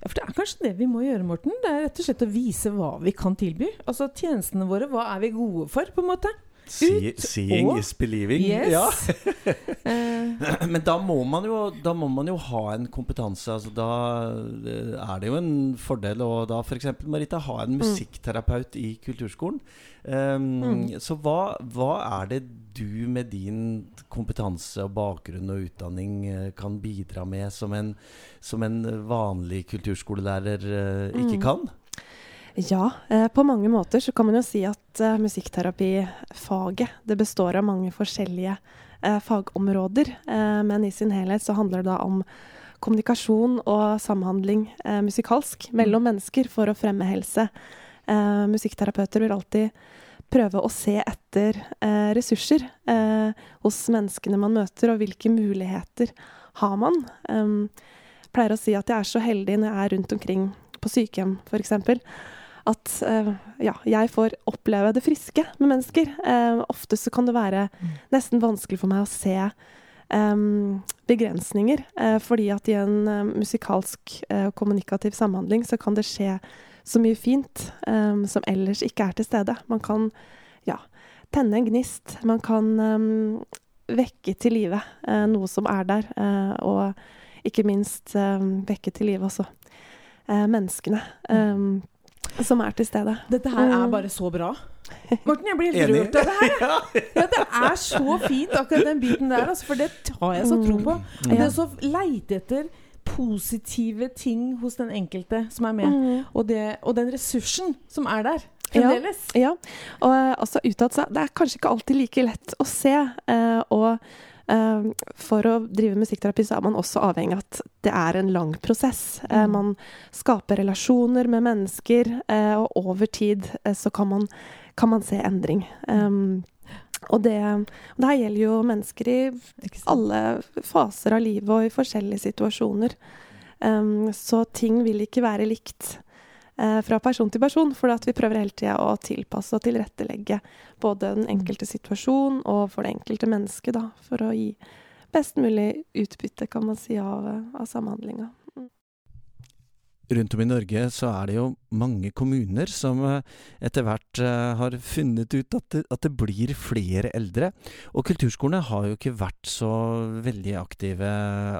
Ja, 0.00 0.06
for 0.06 0.16
det 0.18 0.24
er 0.24 0.36
kanskje 0.38 0.68
det 0.68 0.74
vi 0.80 0.88
må 0.90 1.04
gjøre, 1.04 1.26
Morten. 1.26 1.54
Det 1.64 1.70
er 1.70 1.86
rett 1.88 2.00
og 2.00 2.08
slett 2.08 2.26
å 2.26 2.30
vise 2.30 2.72
hva 2.74 2.94
vi 3.02 3.14
kan 3.16 3.36
tilby. 3.38 3.70
Altså 3.84 4.10
tjenestene 4.14 4.68
våre, 4.70 4.88
hva 4.92 5.08
er 5.14 5.24
vi 5.26 5.34
gode 5.34 5.68
for, 5.72 5.90
på 5.94 6.04
en 6.04 6.12
måte? 6.14 6.32
See, 6.70 7.12
seeing 7.18 7.68
og- 7.70 7.78
is 7.78 7.92
believing. 7.92 8.42
Yes. 8.42 8.70
Ja. 8.72 8.90
Eh, 9.84 10.66
Men 10.66 10.80
da 10.80 10.94
må, 10.98 11.18
man 11.28 11.44
jo, 11.44 11.58
da 11.84 11.92
må 11.92 12.06
man 12.08 12.26
jo 12.30 12.38
ha 12.40 12.62
en 12.72 12.86
kompetanse. 12.88 13.52
Altså 13.52 13.68
da 13.76 13.88
eh, 14.64 14.94
er 14.96 15.20
det 15.20 15.28
jo 15.28 15.36
en 15.36 15.50
fordel 15.76 16.22
å 16.24 16.30
da 16.48 16.62
f.eks. 16.64 16.86
Marita 17.04 17.36
ha 17.44 17.58
en 17.66 17.76
musikkterapeut 17.82 18.78
i 18.80 18.94
kulturskolen. 19.04 19.60
Um, 20.04 20.88
Så 21.00 21.16
hva, 21.20 21.54
hva 21.60 21.92
er 22.22 22.32
det 22.32 22.40
du 22.76 23.04
med 23.12 23.28
din 23.32 23.60
kompetanse 24.12 24.82
og 24.84 24.94
bakgrunn 24.96 25.52
og 25.52 25.68
utdanning 25.68 26.16
eh, 26.32 26.50
kan 26.56 26.80
bidra 26.82 27.24
med 27.28 27.52
som 27.54 27.72
en, 27.76 27.92
som 28.40 28.64
en 28.66 28.80
vanlig 29.08 29.66
kulturskolelærer 29.70 30.64
eh, 30.80 31.20
ikke 31.22 31.40
kan? 31.44 31.68
Ja, 32.54 32.90
eh, 33.08 33.28
på 33.28 33.42
mange 33.42 33.68
måter 33.68 34.00
så 34.00 34.12
kan 34.12 34.26
man 34.26 34.36
jo 34.38 34.42
si 34.46 34.60
at 34.66 35.00
eh, 35.02 35.18
musikkterapifaget 35.18 36.90
det 37.02 37.16
består 37.18 37.56
av 37.58 37.64
mange 37.66 37.90
forskjellige 37.90 38.52
eh, 39.02 39.20
fagområder. 39.20 40.12
Eh, 40.28 40.60
men 40.62 40.84
i 40.84 40.90
sin 40.94 41.10
helhet 41.10 41.42
så 41.42 41.56
handler 41.58 41.82
det 41.82 41.90
da 41.90 41.96
om 42.04 42.20
kommunikasjon 42.78 43.58
og 43.66 43.98
samhandling 44.02 44.68
eh, 44.84 45.00
musikalsk 45.02 45.66
mellom 45.74 46.06
mennesker 46.06 46.46
for 46.52 46.70
å 46.70 46.76
fremme 46.78 47.08
helse. 47.08 47.48
Eh, 48.06 48.44
musikkterapeuter 48.52 49.24
vil 49.24 49.34
alltid 49.34 49.74
prøve 50.30 50.62
å 50.62 50.70
se 50.70 51.00
etter 51.02 51.58
eh, 51.58 52.14
ressurser 52.14 52.62
eh, 52.86 53.34
hos 53.66 53.80
menneskene 53.90 54.38
man 54.38 54.54
møter, 54.60 54.92
og 54.94 55.02
hvilke 55.02 55.32
muligheter 55.32 56.14
har 56.62 56.78
man. 56.78 57.02
Um, 57.26 57.66
pleier 58.30 58.54
å 58.54 58.60
si 58.62 58.78
at 58.78 58.86
jeg 58.86 58.94
er 58.94 59.10
så 59.10 59.22
heldig 59.22 59.58
når 59.58 59.72
jeg 59.72 59.82
er 59.82 59.94
rundt 59.96 60.16
omkring 60.20 60.48
på 60.78 60.94
sykehjem, 60.94 61.36
f.eks 61.50 61.74
at 62.66 63.02
eh, 63.04 63.30
ja, 63.66 63.74
jeg 63.84 64.10
får 64.12 64.36
oppleve 64.50 64.92
det 64.96 65.02
friske 65.04 65.44
med 65.58 65.68
mennesker. 65.68 66.10
Eh, 66.24 66.62
ofte 66.68 66.96
så 66.96 67.12
kan 67.12 67.28
det 67.28 67.36
være 67.36 67.68
nesten 68.14 68.42
vanskelig 68.42 68.80
for 68.80 68.92
meg 68.92 69.04
å 69.04 69.10
se 69.10 69.36
em, 70.14 70.82
begrensninger. 71.10 71.84
eh, 72.00 72.18
fordi 72.18 72.50
at 72.54 72.68
i 72.68 72.78
en 72.80 73.08
eh, 73.08 73.24
musikalsk 73.34 74.22
eh, 74.28 74.46
og 74.48 74.54
kommunikativ 74.54 75.16
samhandling 75.16 75.64
så 75.68 75.76
kan 75.80 75.94
det 75.98 76.06
skje 76.08 76.38
så 76.84 77.00
mye 77.00 77.16
fint 77.16 77.70
som 78.28 78.42
ellers 78.44 78.82
ikke 78.84 79.06
er 79.08 79.14
til 79.16 79.24
stede. 79.24 79.54
Man 79.72 79.80
kan 79.80 80.10
ja, 80.68 80.74
tenne 81.32 81.56
en 81.56 81.64
gnist. 81.64 82.18
Man 82.28 82.42
kan 82.44 82.74
vekke 83.88 84.34
til 84.40 84.56
live 84.58 84.80
eh, 85.08 85.24
noe 85.30 85.48
som 85.50 85.64
er 85.70 85.88
der. 85.88 86.10
eh, 86.16 86.52
og 86.64 86.92
ikke 87.44 87.64
minst 87.64 88.14
vekke 88.68 88.92
til 88.92 89.10
live 89.10 89.26
også 89.28 89.44
eh, 90.28 90.46
menneskene. 90.48 91.00
em, 91.28 91.82
som 92.42 92.60
er 92.60 92.70
til 92.70 92.86
stede. 92.86 93.16
Dette 93.30 93.48
her 93.50 93.68
er 93.70 93.84
Mm. 93.86 93.90
bare 93.90 94.08
så 94.08 94.30
bra. 94.32 94.54
Morten, 95.24 95.46
jeg 95.46 95.56
blir 95.56 95.72
helt 95.72 95.94
rørt 95.96 96.16
av 96.16 96.24
det 96.24 96.34
her. 96.40 96.58
Ja, 97.16 97.26
det 97.26 97.42
er 97.62 97.76
så 97.76 98.18
fint, 98.28 98.50
akkurat 98.52 98.84
den 98.84 99.00
biten 99.00 99.30
der. 99.30 99.46
Altså, 99.48 99.64
for 99.66 99.74
det 99.74 99.90
har 100.20 100.34
jeg 100.34 100.46
så 100.46 100.58
tro 100.66 100.76
på. 100.78 100.94
Mm. 101.24 101.30
Det 101.30 101.38
å 101.40 101.50
så 101.54 101.68
leite 101.82 102.36
etter 102.36 102.64
positive 103.04 104.08
ting 104.16 104.56
hos 104.62 104.76
den 104.80 104.90
enkelte 104.90 105.44
som 105.52 105.66
er 105.68 105.72
med, 105.72 105.86
Mm. 105.92 106.24
og, 106.34 106.46
det, 106.48 106.76
og 106.82 106.94
den 106.96 107.10
ressursen 107.12 107.76
som 107.88 108.06
er 108.06 108.22
der 108.22 108.38
Ja. 108.74 108.90
Ja, 109.34 109.50
og 110.00 110.10
eh, 110.12 110.34
altså 110.38 110.58
utad 110.64 110.90
så 110.92 111.04
Det 111.08 111.16
er 111.22 111.28
kanskje 111.36 111.58
ikke 111.60 111.70
alltid 111.70 111.96
like 111.96 112.22
lett 112.24 112.54
å 112.58 112.66
se. 112.66 112.90
eh, 113.28 113.62
og 113.70 113.98
for 115.16 115.46
å 115.48 115.54
drive 115.72 115.96
musikkterapi 115.96 116.44
så 116.44 116.58
er 116.58 116.64
man 116.66 116.76
også 116.76 117.00
avhengig 117.06 117.38
av 117.38 117.44
at 117.44 117.60
det 117.86 117.92
er 117.96 118.18
en 118.20 118.32
lang 118.32 118.54
prosess. 118.60 119.20
Eh, 119.30 119.44
Mm. 119.46 119.52
man 119.52 119.76
skaper 120.12 120.56
relasjoner 120.56 121.26
med 121.28 121.42
mennesker, 121.42 122.20
eh, 122.28 122.54
og 122.54 122.68
over 122.76 123.06
tid 123.06 123.48
eh, 123.64 123.72
så 123.72 123.90
kan 123.90 124.08
man, 124.08 124.28
kan 124.76 124.88
man 124.88 125.02
se 125.02 125.16
endring. 125.16 125.66
Um, 125.88 126.44
og 127.10 127.22
det, 127.22 127.66
det 127.96 128.06
her 128.06 128.16
gjelder 128.16 128.40
jo 128.40 128.62
mennesker 128.62 129.08
i 129.08 129.32
alle 129.86 130.42
faser 130.62 131.12
av 131.12 131.20
livet 131.20 131.50
og 131.50 131.66
i 131.66 131.72
forskjellige 131.72 132.32
situasjoner. 132.32 132.94
Um, 133.60 134.12
så 134.12 134.44
ting 134.44 134.82
vil 134.84 135.04
ikke 135.04 135.22
være 135.24 135.46
likt 135.48 135.98
fra 136.56 137.00
person 137.02 137.30
til 137.34 137.42
person, 137.42 137.72
for 137.74 137.90
vi 138.06 138.12
prøver 138.14 138.38
hele 138.38 138.54
tida 138.54 138.76
å 138.78 138.92
tilpasse 139.02 139.56
og 139.56 139.64
tilrettelegge 139.64 140.36
både 140.80 141.10
den 141.16 141.26
enkelte 141.32 141.66
situasjon 141.66 142.44
og 142.46 142.68
for 142.70 142.86
det 142.86 142.92
enkelte 142.94 143.26
mennesket, 143.26 143.78
for 144.06 144.22
å 144.22 144.30
gi 144.30 144.52
best 145.14 145.36
mulig 145.36 145.84
utbytte, 145.94 146.46
kan 146.46 146.66
man 146.66 146.76
si, 146.76 146.98
av, 146.98 147.26
eh, 147.26 147.60
av 147.60 147.66
samhandlinga. 147.66 148.30
Rundt 150.10 150.34
om 150.34 150.42
i 150.44 150.46
Norge 150.48 150.84
så 150.92 151.08
er 151.14 151.30
det 151.30 151.36
jo 151.38 151.46
mange 151.74 152.10
kommuner 152.16 152.70
som 152.70 153.00
eh, 153.08 153.22
etter 153.64 153.86
hvert 153.86 154.20
eh, 154.20 154.52
har 154.58 154.76
funnet 154.84 155.32
ut 155.32 155.56
at 155.56 155.66
det, 155.72 155.82
at 155.90 156.04
det 156.04 156.12
blir 156.20 156.52
flere 156.58 157.12
eldre. 157.16 157.50
Og 157.96 158.04
kulturskolene 158.10 158.62
har 158.68 158.88
jo 158.88 158.98
ikke 158.98 159.14
vært 159.16 159.48
så 159.48 159.72
veldig 160.24 160.56
aktive 160.60 161.10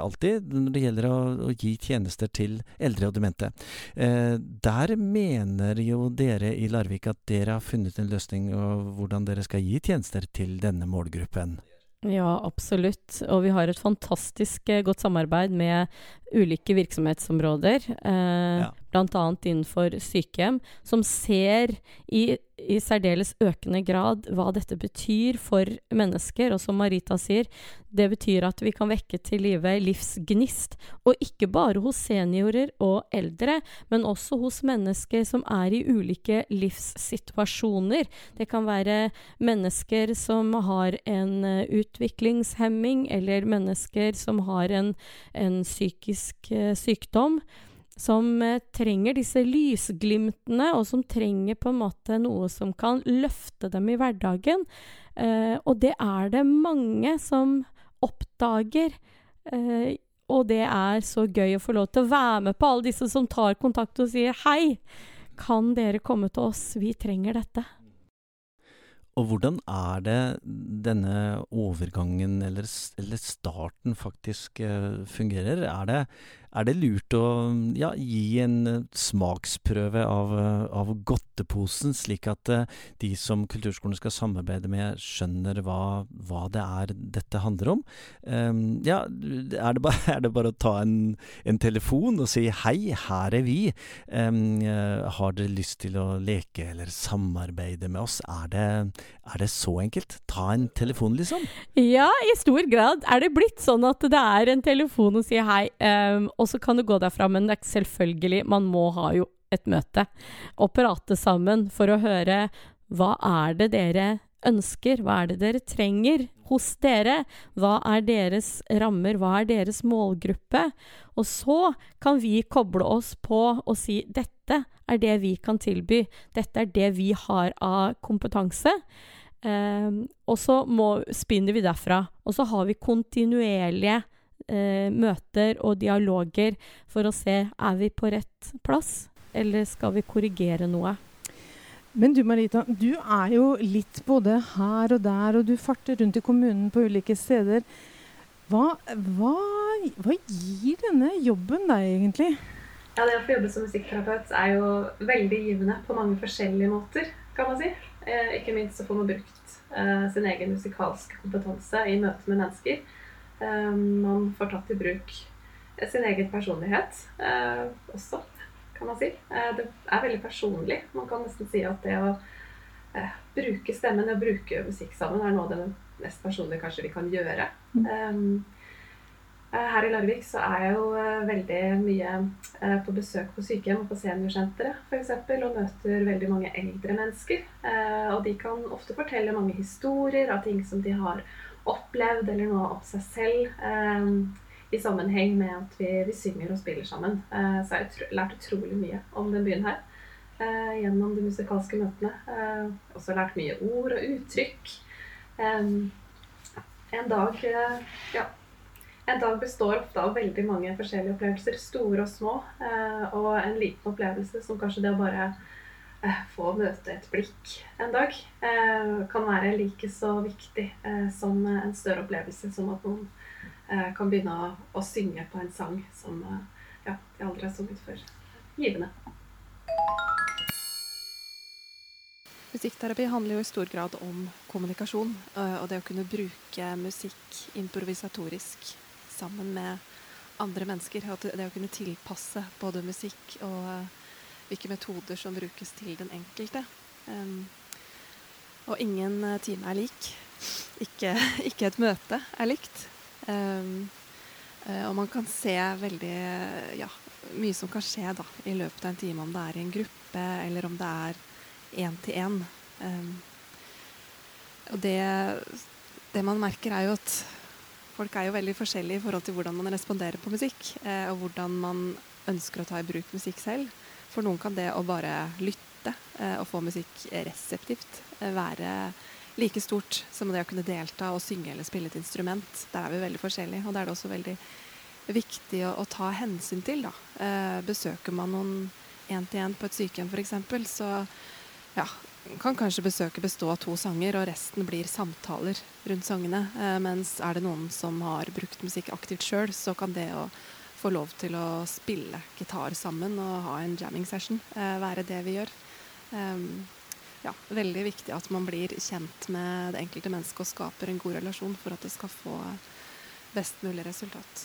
alltid 0.01 0.53
når 0.53 0.71
det 0.75 0.85
gjelder 0.85 1.11
å, 1.11 1.19
å 1.49 1.53
gi 1.57 1.75
tjenester 1.81 2.31
til 2.31 2.59
eldre 2.79 3.11
og 3.11 3.19
demente. 3.19 3.51
Eh, 3.97 4.37
der 4.39 4.97
mener 5.01 5.81
jo 5.81 6.09
dere 6.13 6.53
i 6.55 6.69
Larvik 6.73 7.09
at 7.11 7.23
dere 7.31 7.59
har 7.59 7.65
funnet 7.65 7.99
en 7.99 8.11
løsning 8.13 8.53
og 8.55 8.91
hvordan 8.99 9.29
dere 9.29 9.47
skal 9.47 9.65
gi 9.65 9.81
tjenester 9.81 10.29
til 10.37 10.59
denne 10.63 10.89
målgruppen. 10.91 11.59
Ja, 12.05 12.37
absolutt. 12.45 13.23
Og 13.33 13.47
vi 13.47 13.53
har 13.55 13.71
et 13.71 13.81
fantastisk 13.81 14.69
eh, 14.69 14.83
godt 14.85 15.01
samarbeid 15.01 15.55
med 15.57 15.89
ulike 16.35 16.75
virksomhetsområder, 16.77 17.87
eh, 18.05 18.65
Ja. 18.65 18.73
bl.a. 18.95 19.37
innenfor 19.43 19.99
sykehjem, 19.99 20.61
som 20.87 21.03
ser 21.03 21.73
i, 22.07 22.37
i 22.59 22.77
særdeles 22.79 23.35
økende 23.43 23.81
grad 23.85 24.29
hva 24.31 24.53
dette 24.55 24.77
betyr 24.79 25.37
for 25.43 25.67
mennesker. 25.91 26.53
Og 26.55 26.61
som 26.63 26.77
Marita 26.79 27.17
sier, 27.19 27.49
det 27.91 28.07
betyr 28.13 28.47
at 28.47 28.63
vi 28.63 28.71
kan 28.75 28.89
vekke 28.91 29.19
til 29.19 29.43
live 29.43 29.73
livsgnist. 29.83 30.77
Og 31.07 31.19
ikke 31.23 31.49
bare 31.51 31.83
hos 31.83 31.97
seniorer 32.07 32.71
og 32.79 33.03
eldre, 33.15 33.61
men 33.91 34.07
også 34.07 34.39
hos 34.39 34.63
mennesker 34.63 35.25
som 35.27 35.43
er 35.51 35.75
i 35.75 35.83
ulike 35.91 36.45
livssituasjoner. 36.55 38.07
Det 38.39 38.49
kan 38.51 38.67
være 38.67 39.11
mennesker 39.43 40.15
som 40.15 40.55
har 40.55 40.99
en 41.05 41.45
eh, 41.45 41.67
utviklingshemming, 41.83 43.09
eller 43.11 43.45
mennesker 43.45 44.15
som 44.15 44.39
har 44.47 44.71
en, 44.71 44.95
en 45.35 45.63
psykisk 45.67 46.24
eh, 46.51 46.75
sykdom. 46.79 47.41
Som 47.97 48.43
eh, 48.43 48.61
trenger 48.75 49.15
disse 49.15 49.45
lysglimtene, 49.47 50.73
og 50.75 50.87
som 50.89 51.05
trenger 51.07 51.59
på 51.61 51.71
en 51.71 51.83
måte 51.85 52.19
noe 52.19 52.49
som 52.51 52.73
kan 52.75 53.03
løfte 53.07 53.71
dem 53.71 53.91
i 53.93 53.99
hverdagen. 54.01 54.65
Eh, 55.15 55.57
og 55.63 55.79
det 55.85 55.95
er 55.95 56.33
det 56.35 56.43
mange 56.49 57.19
som 57.23 57.61
oppdager. 58.03 58.97
Eh, 59.53 59.95
og 60.33 60.47
det 60.49 60.65
er 60.65 61.05
så 61.05 61.27
gøy 61.29 61.57
å 61.57 61.63
få 61.63 61.75
lov 61.77 61.91
til 61.93 62.07
å 62.07 62.11
være 62.11 62.43
med 62.49 62.59
på 62.59 62.69
alle 62.69 62.89
disse 62.89 63.09
som 63.13 63.29
tar 63.31 63.59
kontakt 63.61 64.01
og 64.01 64.11
sier 64.11 64.37
hei. 64.45 64.79
Kan 65.39 65.75
dere 65.77 66.03
komme 66.03 66.31
til 66.33 66.49
oss? 66.51 66.73
Vi 66.81 66.95
trenger 66.97 67.37
dette. 67.37 67.65
Og 69.15 69.29
hvordan 69.31 69.61
er 69.71 70.01
det 70.03 70.21
denne 70.83 71.45
overgangen, 71.55 72.41
eller, 72.43 72.67
eller 72.99 73.21
starten, 73.23 73.95
faktisk 73.95 74.59
eh, 74.59 75.05
fungerer? 75.07 75.63
Er 75.71 75.85
det, 75.87 76.01
er 76.55 76.69
det 76.69 76.77
lurt 76.79 77.15
å 77.19 77.25
ja, 77.79 77.91
gi 77.99 78.39
en 78.45 78.57
eh, 78.71 78.81
smaksprøve 78.95 80.05
av, 80.07 80.35
eh, 80.39 80.65
av 80.71 80.93
godteposen, 81.07 81.95
slik 81.97 82.29
at 82.31 82.51
eh, 82.53 82.67
de 83.03 83.11
som 83.19 83.45
kulturskolen 83.51 83.99
skal 83.99 84.15
samarbeide 84.15 84.71
med, 84.71 85.01
skjønner 85.03 85.61
hva, 85.67 86.05
hva 86.29 86.47
det 86.55 86.63
er 86.63 86.95
dette 87.19 87.43
handler 87.43 87.75
om? 87.77 87.83
Um, 88.23 88.61
ja, 88.87 89.03
er 89.05 89.77
det, 89.77 89.83
bare, 89.85 90.01
er 90.17 90.23
det 90.25 90.33
bare 90.35 90.53
å 90.53 90.59
ta 90.67 90.77
en, 90.83 91.15
en 91.45 91.61
telefon 91.63 92.23
og 92.23 92.31
si 92.31 92.47
'hei, 92.49 92.95
her 93.07 93.35
er 93.35 93.47
vi'? 93.47 93.75
Eh, 94.09 95.11
har 95.19 95.35
dere 95.35 95.51
lyst 95.53 95.81
til 95.85 95.99
å 95.99 96.21
leke 96.23 96.71
eller 96.71 96.91
samarbeide 96.93 97.91
med 97.91 98.05
oss? 98.05 98.21
Er 98.31 98.47
det, 98.53 98.69
er 99.27 99.43
det 99.43 99.51
så 99.51 99.79
enkelt? 99.83 100.21
Ta 100.31 100.53
en 100.55 100.69
telefon, 100.71 101.19
liksom? 101.19 101.43
Ja, 101.79 102.09
i 102.31 102.39
stor 102.39 102.63
grad 102.71 103.05
er 103.11 103.25
det 103.25 103.35
blitt 103.35 103.63
sånn 103.63 103.85
at 103.89 104.07
det 104.07 104.21
er 104.21 104.55
en 104.55 104.63
telefon 104.65 105.19
og 105.19 105.27
sier 105.27 105.47
hei, 105.49 105.65
Um, 105.85 106.29
så 106.51 106.61
kan 106.63 106.79
du 106.79 106.85
gå 106.87 106.99
derfra, 107.03 107.29
men 107.31 107.49
det 107.49 107.59
er 107.59 107.73
selvfølgelig, 107.73 108.45
man 108.51 108.69
må 108.71 108.89
ha 108.97 109.11
jo 109.17 109.29
et 109.55 109.67
møte 109.71 110.07
og 110.59 110.73
prate 110.75 111.17
sammen 111.19 111.69
for 111.73 111.93
å 111.93 112.01
høre 112.03 112.49
hva 112.95 113.15
er 113.25 113.59
det 113.59 113.71
dere 113.75 114.07
ønsker, 114.45 115.01
hva 115.05 115.23
er 115.23 115.33
det 115.33 115.41
dere 115.41 115.63
trenger 115.65 116.27
hos 116.51 116.75
dere, 116.85 117.23
hva 117.57 117.79
er 117.89 118.05
deres 118.05 118.59
rammer, 118.83 119.17
hva 119.21 119.41
er 119.41 119.49
deres 119.49 119.81
målgruppe, 119.87 120.67
og 121.17 121.27
så 121.29 121.59
kan 122.03 122.21
vi 122.21 122.43
koble 122.43 122.85
oss 122.85 123.15
på 123.17 123.43
og 123.57 123.77
si 123.81 124.03
dette 124.05 124.65
er 124.85 125.01
det 125.01 125.19
vi 125.23 125.35
kan 125.41 125.59
tilby, 125.61 126.03
dette 126.37 126.61
er 126.61 126.73
det 126.75 126.91
vi 126.99 127.13
har 127.17 127.55
av 127.65 127.97
kompetanse. 128.05 128.73
Eh, 129.45 129.89
og 130.29 130.41
så 130.41 130.59
må, 130.69 130.99
spinner 131.13 131.57
vi 131.57 131.63
derfra. 131.65 132.03
Og 132.25 132.37
så 132.37 132.45
har 132.49 132.69
vi 132.69 132.77
kontinuerlige 132.77 134.03
møter 134.49 135.57
og 135.65 135.79
dialoger 135.81 136.59
for 136.91 137.09
å 137.09 137.13
se 137.15 137.37
er 137.49 137.81
vi 137.81 137.89
på 137.89 138.11
rett 138.13 138.51
plass, 138.67 139.09
eller 139.33 139.65
skal 139.65 139.95
vi 139.97 140.05
korrigere 140.05 140.69
noe. 140.69 140.97
Men 141.95 142.15
du 142.15 142.25
Marita, 142.27 142.65
du 142.67 142.97
er 142.99 143.37
jo 143.37 143.53
litt 143.63 144.01
både 144.07 144.41
her 144.57 144.97
og 144.97 145.03
der, 145.05 145.37
og 145.39 145.45
du 145.47 145.55
farter 145.55 145.95
rundt 146.01 146.17
i 146.19 146.23
kommunen 146.27 146.67
på 146.75 146.83
ulike 146.89 147.15
steder. 147.15 147.63
Hva, 148.51 148.75
hva, 149.15 149.35
hva 150.03 150.17
gir 150.27 150.81
denne 150.83 151.13
jobben 151.23 151.69
deg 151.71 151.87
egentlig? 151.93 152.33
Ja, 152.97 153.07
Det 153.07 153.15
å 153.21 153.23
få 153.27 153.37
jobbe 153.37 153.51
som 153.51 153.65
musikkterapeut 153.69 154.35
er 154.35 154.57
jo 154.57 154.73
veldig 155.07 155.39
givende 155.47 155.79
på 155.87 155.95
mange 155.95 156.19
forskjellige 156.19 156.73
måter, 156.73 157.09
kan 157.39 157.53
man 157.53 157.63
si. 157.63 157.71
Eh, 158.05 158.35
ikke 158.41 158.57
minst 158.59 158.79
så 158.79 158.89
får 158.89 158.99
man 158.99 159.13
brukt 159.13 159.57
eh, 159.71 160.05
sin 160.15 160.27
egen 160.31 160.53
musikalske 160.59 161.23
kompetanse 161.23 161.87
i 161.91 161.97
møte 162.03 162.27
med 162.27 162.43
mennesker. 162.43 162.83
Eh, 163.45 163.71
man 163.77 164.33
får 164.39 164.53
tatt 164.57 164.75
i 164.75 164.81
bruk 164.81 165.15
sin 165.91 166.05
egen 166.05 166.31
personlighet 166.31 167.09
eh, 167.19 167.67
også, 167.95 168.21
kan 168.79 168.87
man 168.87 168.99
si. 168.99 169.11
Eh, 169.31 169.51
det 169.57 169.67
er 169.67 170.03
veldig 170.03 170.23
personlig. 170.23 170.83
Man 170.93 171.09
kan 171.11 171.25
nesten 171.27 171.49
si 171.51 171.65
at 171.67 171.83
det 171.85 171.97
å 171.99 172.15
eh, 172.95 173.15
bruke 173.35 173.77
stemmen 173.77 174.11
og 174.11 174.23
bruke 174.23 174.65
musikk 174.67 174.95
sammen 174.99 175.25
er 175.25 175.35
noe 175.35 175.49
av 175.49 175.55
det 175.55 175.63
mest 176.03 176.23
personlige 176.23 176.63
kanskje 176.63 176.87
vi 176.87 176.93
kan 176.95 177.09
gjøre. 177.11 177.49
Um, 177.75 178.45
her 179.55 179.87
i 179.87 179.91
Larvik 179.93 180.25
så 180.27 180.41
er 180.43 180.65
jeg 180.65 180.73
jo 180.75 180.87
veldig 181.29 181.59
mye 181.79 182.15
på 182.83 182.95
besøk 182.97 183.29
på 183.37 183.43
sykehjem 183.47 183.85
og 183.85 183.93
på 183.93 183.99
seniorsenteret 184.01 184.81
f.eks. 184.91 185.13
Og 185.15 185.45
møter 185.55 186.07
veldig 186.09 186.31
mange 186.33 186.51
eldre 186.59 186.97
mennesker. 186.99 187.45
Og 188.17 188.25
de 188.27 188.33
kan 188.41 188.65
ofte 188.75 188.97
fortelle 188.99 189.37
mange 189.37 189.55
historier 189.55 190.33
av 190.35 190.43
ting 190.43 190.59
som 190.67 190.83
de 190.83 190.97
har 190.99 191.23
opplevd, 191.71 192.29
eller 192.29 192.51
noe 192.51 192.73
om 192.77 192.81
seg 192.85 193.05
selv 193.09 194.33
i 194.75 194.81
sammenheng 194.81 195.37
med 195.39 195.51
at 195.55 195.75
vi, 195.79 195.89
vi 196.07 196.15
synger 196.17 196.53
og 196.53 196.59
spiller 196.59 196.87
sammen. 196.87 197.21
Eh, 197.33 197.59
så 197.67 197.79
jeg 197.79 197.91
har 197.91 198.15
lært 198.19 198.39
utrolig 198.39 198.77
mye 198.79 199.01
om 199.13 199.31
den 199.33 199.45
byen 199.47 199.67
her 199.67 199.83
eh, 200.43 200.81
gjennom 200.83 201.15
de 201.17 201.27
musikalske 201.27 201.79
møtene. 201.81 202.13
Eh, 202.29 202.71
også 202.97 203.17
lært 203.17 203.37
mye 203.39 203.59
ord 203.63 203.95
og 203.95 204.09
uttrykk. 204.15 204.79
En 206.95 207.09
dag 207.11 207.41
ja, 208.15 208.29
en 209.11 209.21
dag 209.21 209.41
består 209.41 209.81
ofte 209.81 209.99
av 210.01 210.15
veldig 210.15 210.45
mange 210.47 210.77
forskjellige 210.79 211.17
opplevelser, 211.17 211.57
store 211.59 212.05
og 212.05 212.09
små. 212.09 212.35
Og 213.19 213.33
en 213.41 213.59
liten 213.59 213.91
opplevelse 213.91 214.45
som 214.47 214.61
kanskje 214.61 214.85
det 214.85 214.93
å 214.95 215.01
bare 215.01 215.33
få 216.35 216.53
møte 216.59 216.93
et 216.93 217.07
blikk 217.13 217.53
en 217.81 217.93
dag, 217.95 218.17
kan 219.11 219.25
være 219.29 219.55
like 219.57 219.89
så 219.89 220.19
viktig 220.25 220.67
som 221.17 221.39
en 221.49 221.73
større 221.77 222.05
opplevelse 222.05 222.51
som 222.53 222.73
at 222.75 222.85
noen 222.85 223.07
Eh, 223.69 223.95
kan 223.97 224.11
begynne 224.13 224.55
å, 224.77 224.83
synge 224.85 225.25
på 225.33 225.41
en 225.41 225.53
sang 225.53 225.79
som 225.97 226.19
eh, 226.21 226.41
ja, 226.85 226.99
de 227.17 227.25
aldri 227.25 227.47
har 227.47 227.55
sunget 227.57 227.81
før. 227.87 228.03
Givende. 228.61 228.91
Musikkterapi 232.53 233.09
handler 233.11 233.39
jo 233.39 233.43
i 233.43 233.49
stor 233.49 233.73
grad 233.73 233.97
om 234.05 234.27
kommunikasjon 234.53 235.15
eh, 235.33 235.57
og 235.63 235.71
det 235.73 235.81
å 235.81 235.87
kunne 235.87 236.05
bruke 236.05 236.69
musikk 236.77 237.41
improvisatorisk 237.57 238.75
sammen 239.09 239.55
med 239.57 239.91
andre 240.45 240.69
mennesker. 240.69 241.09
Og 241.09 241.25
det 241.25 241.49
å 241.49 241.55
kunne 241.57 241.73
tilpasse 241.73 242.45
både 242.61 242.85
musikk 242.85 243.39
og 243.49 244.04
hvilke 244.49 244.71
metoder 244.71 245.19
som 245.19 245.37
brukes 245.37 245.73
til 245.79 245.95
den 245.99 246.11
enkelte. 246.15 246.65
Og 248.65 248.81
ingen 248.81 249.19
time 249.45 249.71
er 249.71 249.79
lik. 249.83 250.09
Ikke, 250.85 251.15
ikke 251.49 251.69
et 251.69 251.81
møte 251.83 252.21
er 252.21 252.49
likt. 252.49 252.87
Um, 253.29 253.87
og 254.89 254.95
man 254.97 255.09
kan 255.13 255.27
se 255.29 255.53
veldig 255.81 256.17
ja, 256.81 256.89
mye 257.37 257.57
som 257.57 257.69
kan 257.73 257.85
skje 257.85 258.15
da, 258.17 258.25
i 258.49 258.55
løpet 258.57 258.85
av 258.85 258.93
en 258.93 259.01
time, 259.01 259.25
om 259.25 259.33
det 259.33 259.43
er 259.45 259.59
i 259.59 259.65
en 259.65 259.75
gruppe 259.75 260.25
eller 260.47 260.69
om 260.69 260.77
det 260.81 260.91
er 261.09 261.23
én 261.85 261.97
til 262.05 262.21
én. 262.23 262.39
Um, 262.81 263.15
og 264.73 264.81
det, 264.81 264.99
det, 266.15 266.25
man 266.25 266.41
merker, 266.41 266.73
er 266.73 266.89
jo 266.89 266.97
at 266.97 267.17
folk 267.95 268.17
er 268.17 268.29
jo 268.29 268.37
veldig 268.37 268.57
forskjellige 268.57 269.01
i 269.01 269.05
forhold 269.05 269.27
til 269.27 269.37
hvordan 269.37 269.57
man 269.59 269.73
responderer 269.75 270.19
på 270.23 270.33
musikk, 270.33 270.73
eh, 270.83 271.11
og 271.13 271.21
hvordan 271.21 271.59
man 271.63 271.83
ønsker 272.31 272.63
å 272.63 272.69
ta 272.69 272.81
i 272.81 272.87
bruk 272.87 273.13
musikk 273.15 273.39
selv. 273.43 273.69
For 274.15 274.23
noen 274.23 274.39
kan 274.39 274.55
det 274.55 274.71
å 274.73 274.85
bare 274.87 275.27
lytte 275.43 275.93
eh, 276.23 276.39
og 276.39 276.47
få 276.49 276.63
musikk 276.65 277.09
reseptivt 277.11 278.01
være 278.23 278.71
like 279.37 279.61
stort 279.61 280.05
som 280.13 280.31
det 280.33 280.45
å 280.45 280.49
kunne 280.49 280.63
delta 280.67 281.11
og 281.15 281.23
synge 281.23 281.53
eller 281.53 281.67
spille 281.67 281.91
et 281.91 281.99
instrument. 281.99 282.67
Der 282.73 282.87
er 282.87 282.95
vi 282.95 283.03
veldig 283.03 283.21
forskjellige, 283.21 283.67
og 283.67 283.75
det 283.75 283.81
er 283.81 283.89
det 283.89 283.95
også 283.97 284.13
veldig 284.13 284.37
viktig 285.15 285.63
å, 285.67 285.75
å 285.83 285.85
ta 285.91 286.11
hensyn 286.15 286.63
til. 286.65 286.87
Da. 286.87 286.95
Eh, 287.25 287.61
besøker 287.67 288.15
man 288.15 288.35
noen 288.35 288.55
én-til-én 289.13 289.57
på 289.59 289.69
et 289.69 289.77
sykehjem 289.77 290.11
f.eks., 290.13 290.35
så 290.71 290.91
ja, 291.75 291.87
kan 292.41 292.57
kanskje 292.57 292.87
besøket 292.87 293.25
bestå 293.25 293.51
av 293.53 293.59
to 293.61 293.75
sanger, 293.77 294.21
og 294.21 294.29
resten 294.31 294.67
blir 294.69 294.89
samtaler 294.89 295.59
rundt 295.85 296.07
sangene. 296.07 296.47
Eh, 296.55 296.79
mens 296.85 297.19
er 297.21 297.37
det 297.37 297.45
noen 297.45 297.67
som 297.75 297.99
har 298.07 298.31
brukt 298.37 298.63
musikk 298.65 298.93
aktivt 298.95 299.27
sjøl, 299.27 299.53
så 299.53 299.75
kan 299.77 299.97
det 299.97 300.09
å 300.15 300.29
få 300.85 300.93
lov 300.93 301.13
til 301.17 301.33
å 301.39 301.65
spille 301.69 302.21
gitar 302.37 302.75
sammen 302.77 303.17
og 303.23 303.45
ha 303.47 303.59
en 303.63 303.77
jamming 303.81 304.05
session 304.09 304.41
eh, 304.53 304.77
være 304.83 305.07
det 305.09 305.21
vi 305.25 305.39
gjør. 305.39 305.53
Um, 306.13 306.67
ja, 307.25 307.33
veldig 307.49 307.87
viktig 307.87 308.13
at 308.13 308.29
man 308.35 308.45
blir 308.45 308.75
kjent 308.77 309.29
med 309.33 309.73
det 309.73 309.81
enkelte 309.81 310.13
mennesket 310.13 310.45
og 310.45 310.51
skaper 310.51 310.93
en 310.93 311.01
god 311.01 311.17
relasjon 311.23 311.55
for 311.63 311.73
at 311.73 311.87
det 311.87 311.93
skal 311.95 312.13
få 312.13 312.37
best 313.33 313.65
mulig 313.65 313.87
resultat. 313.87 314.45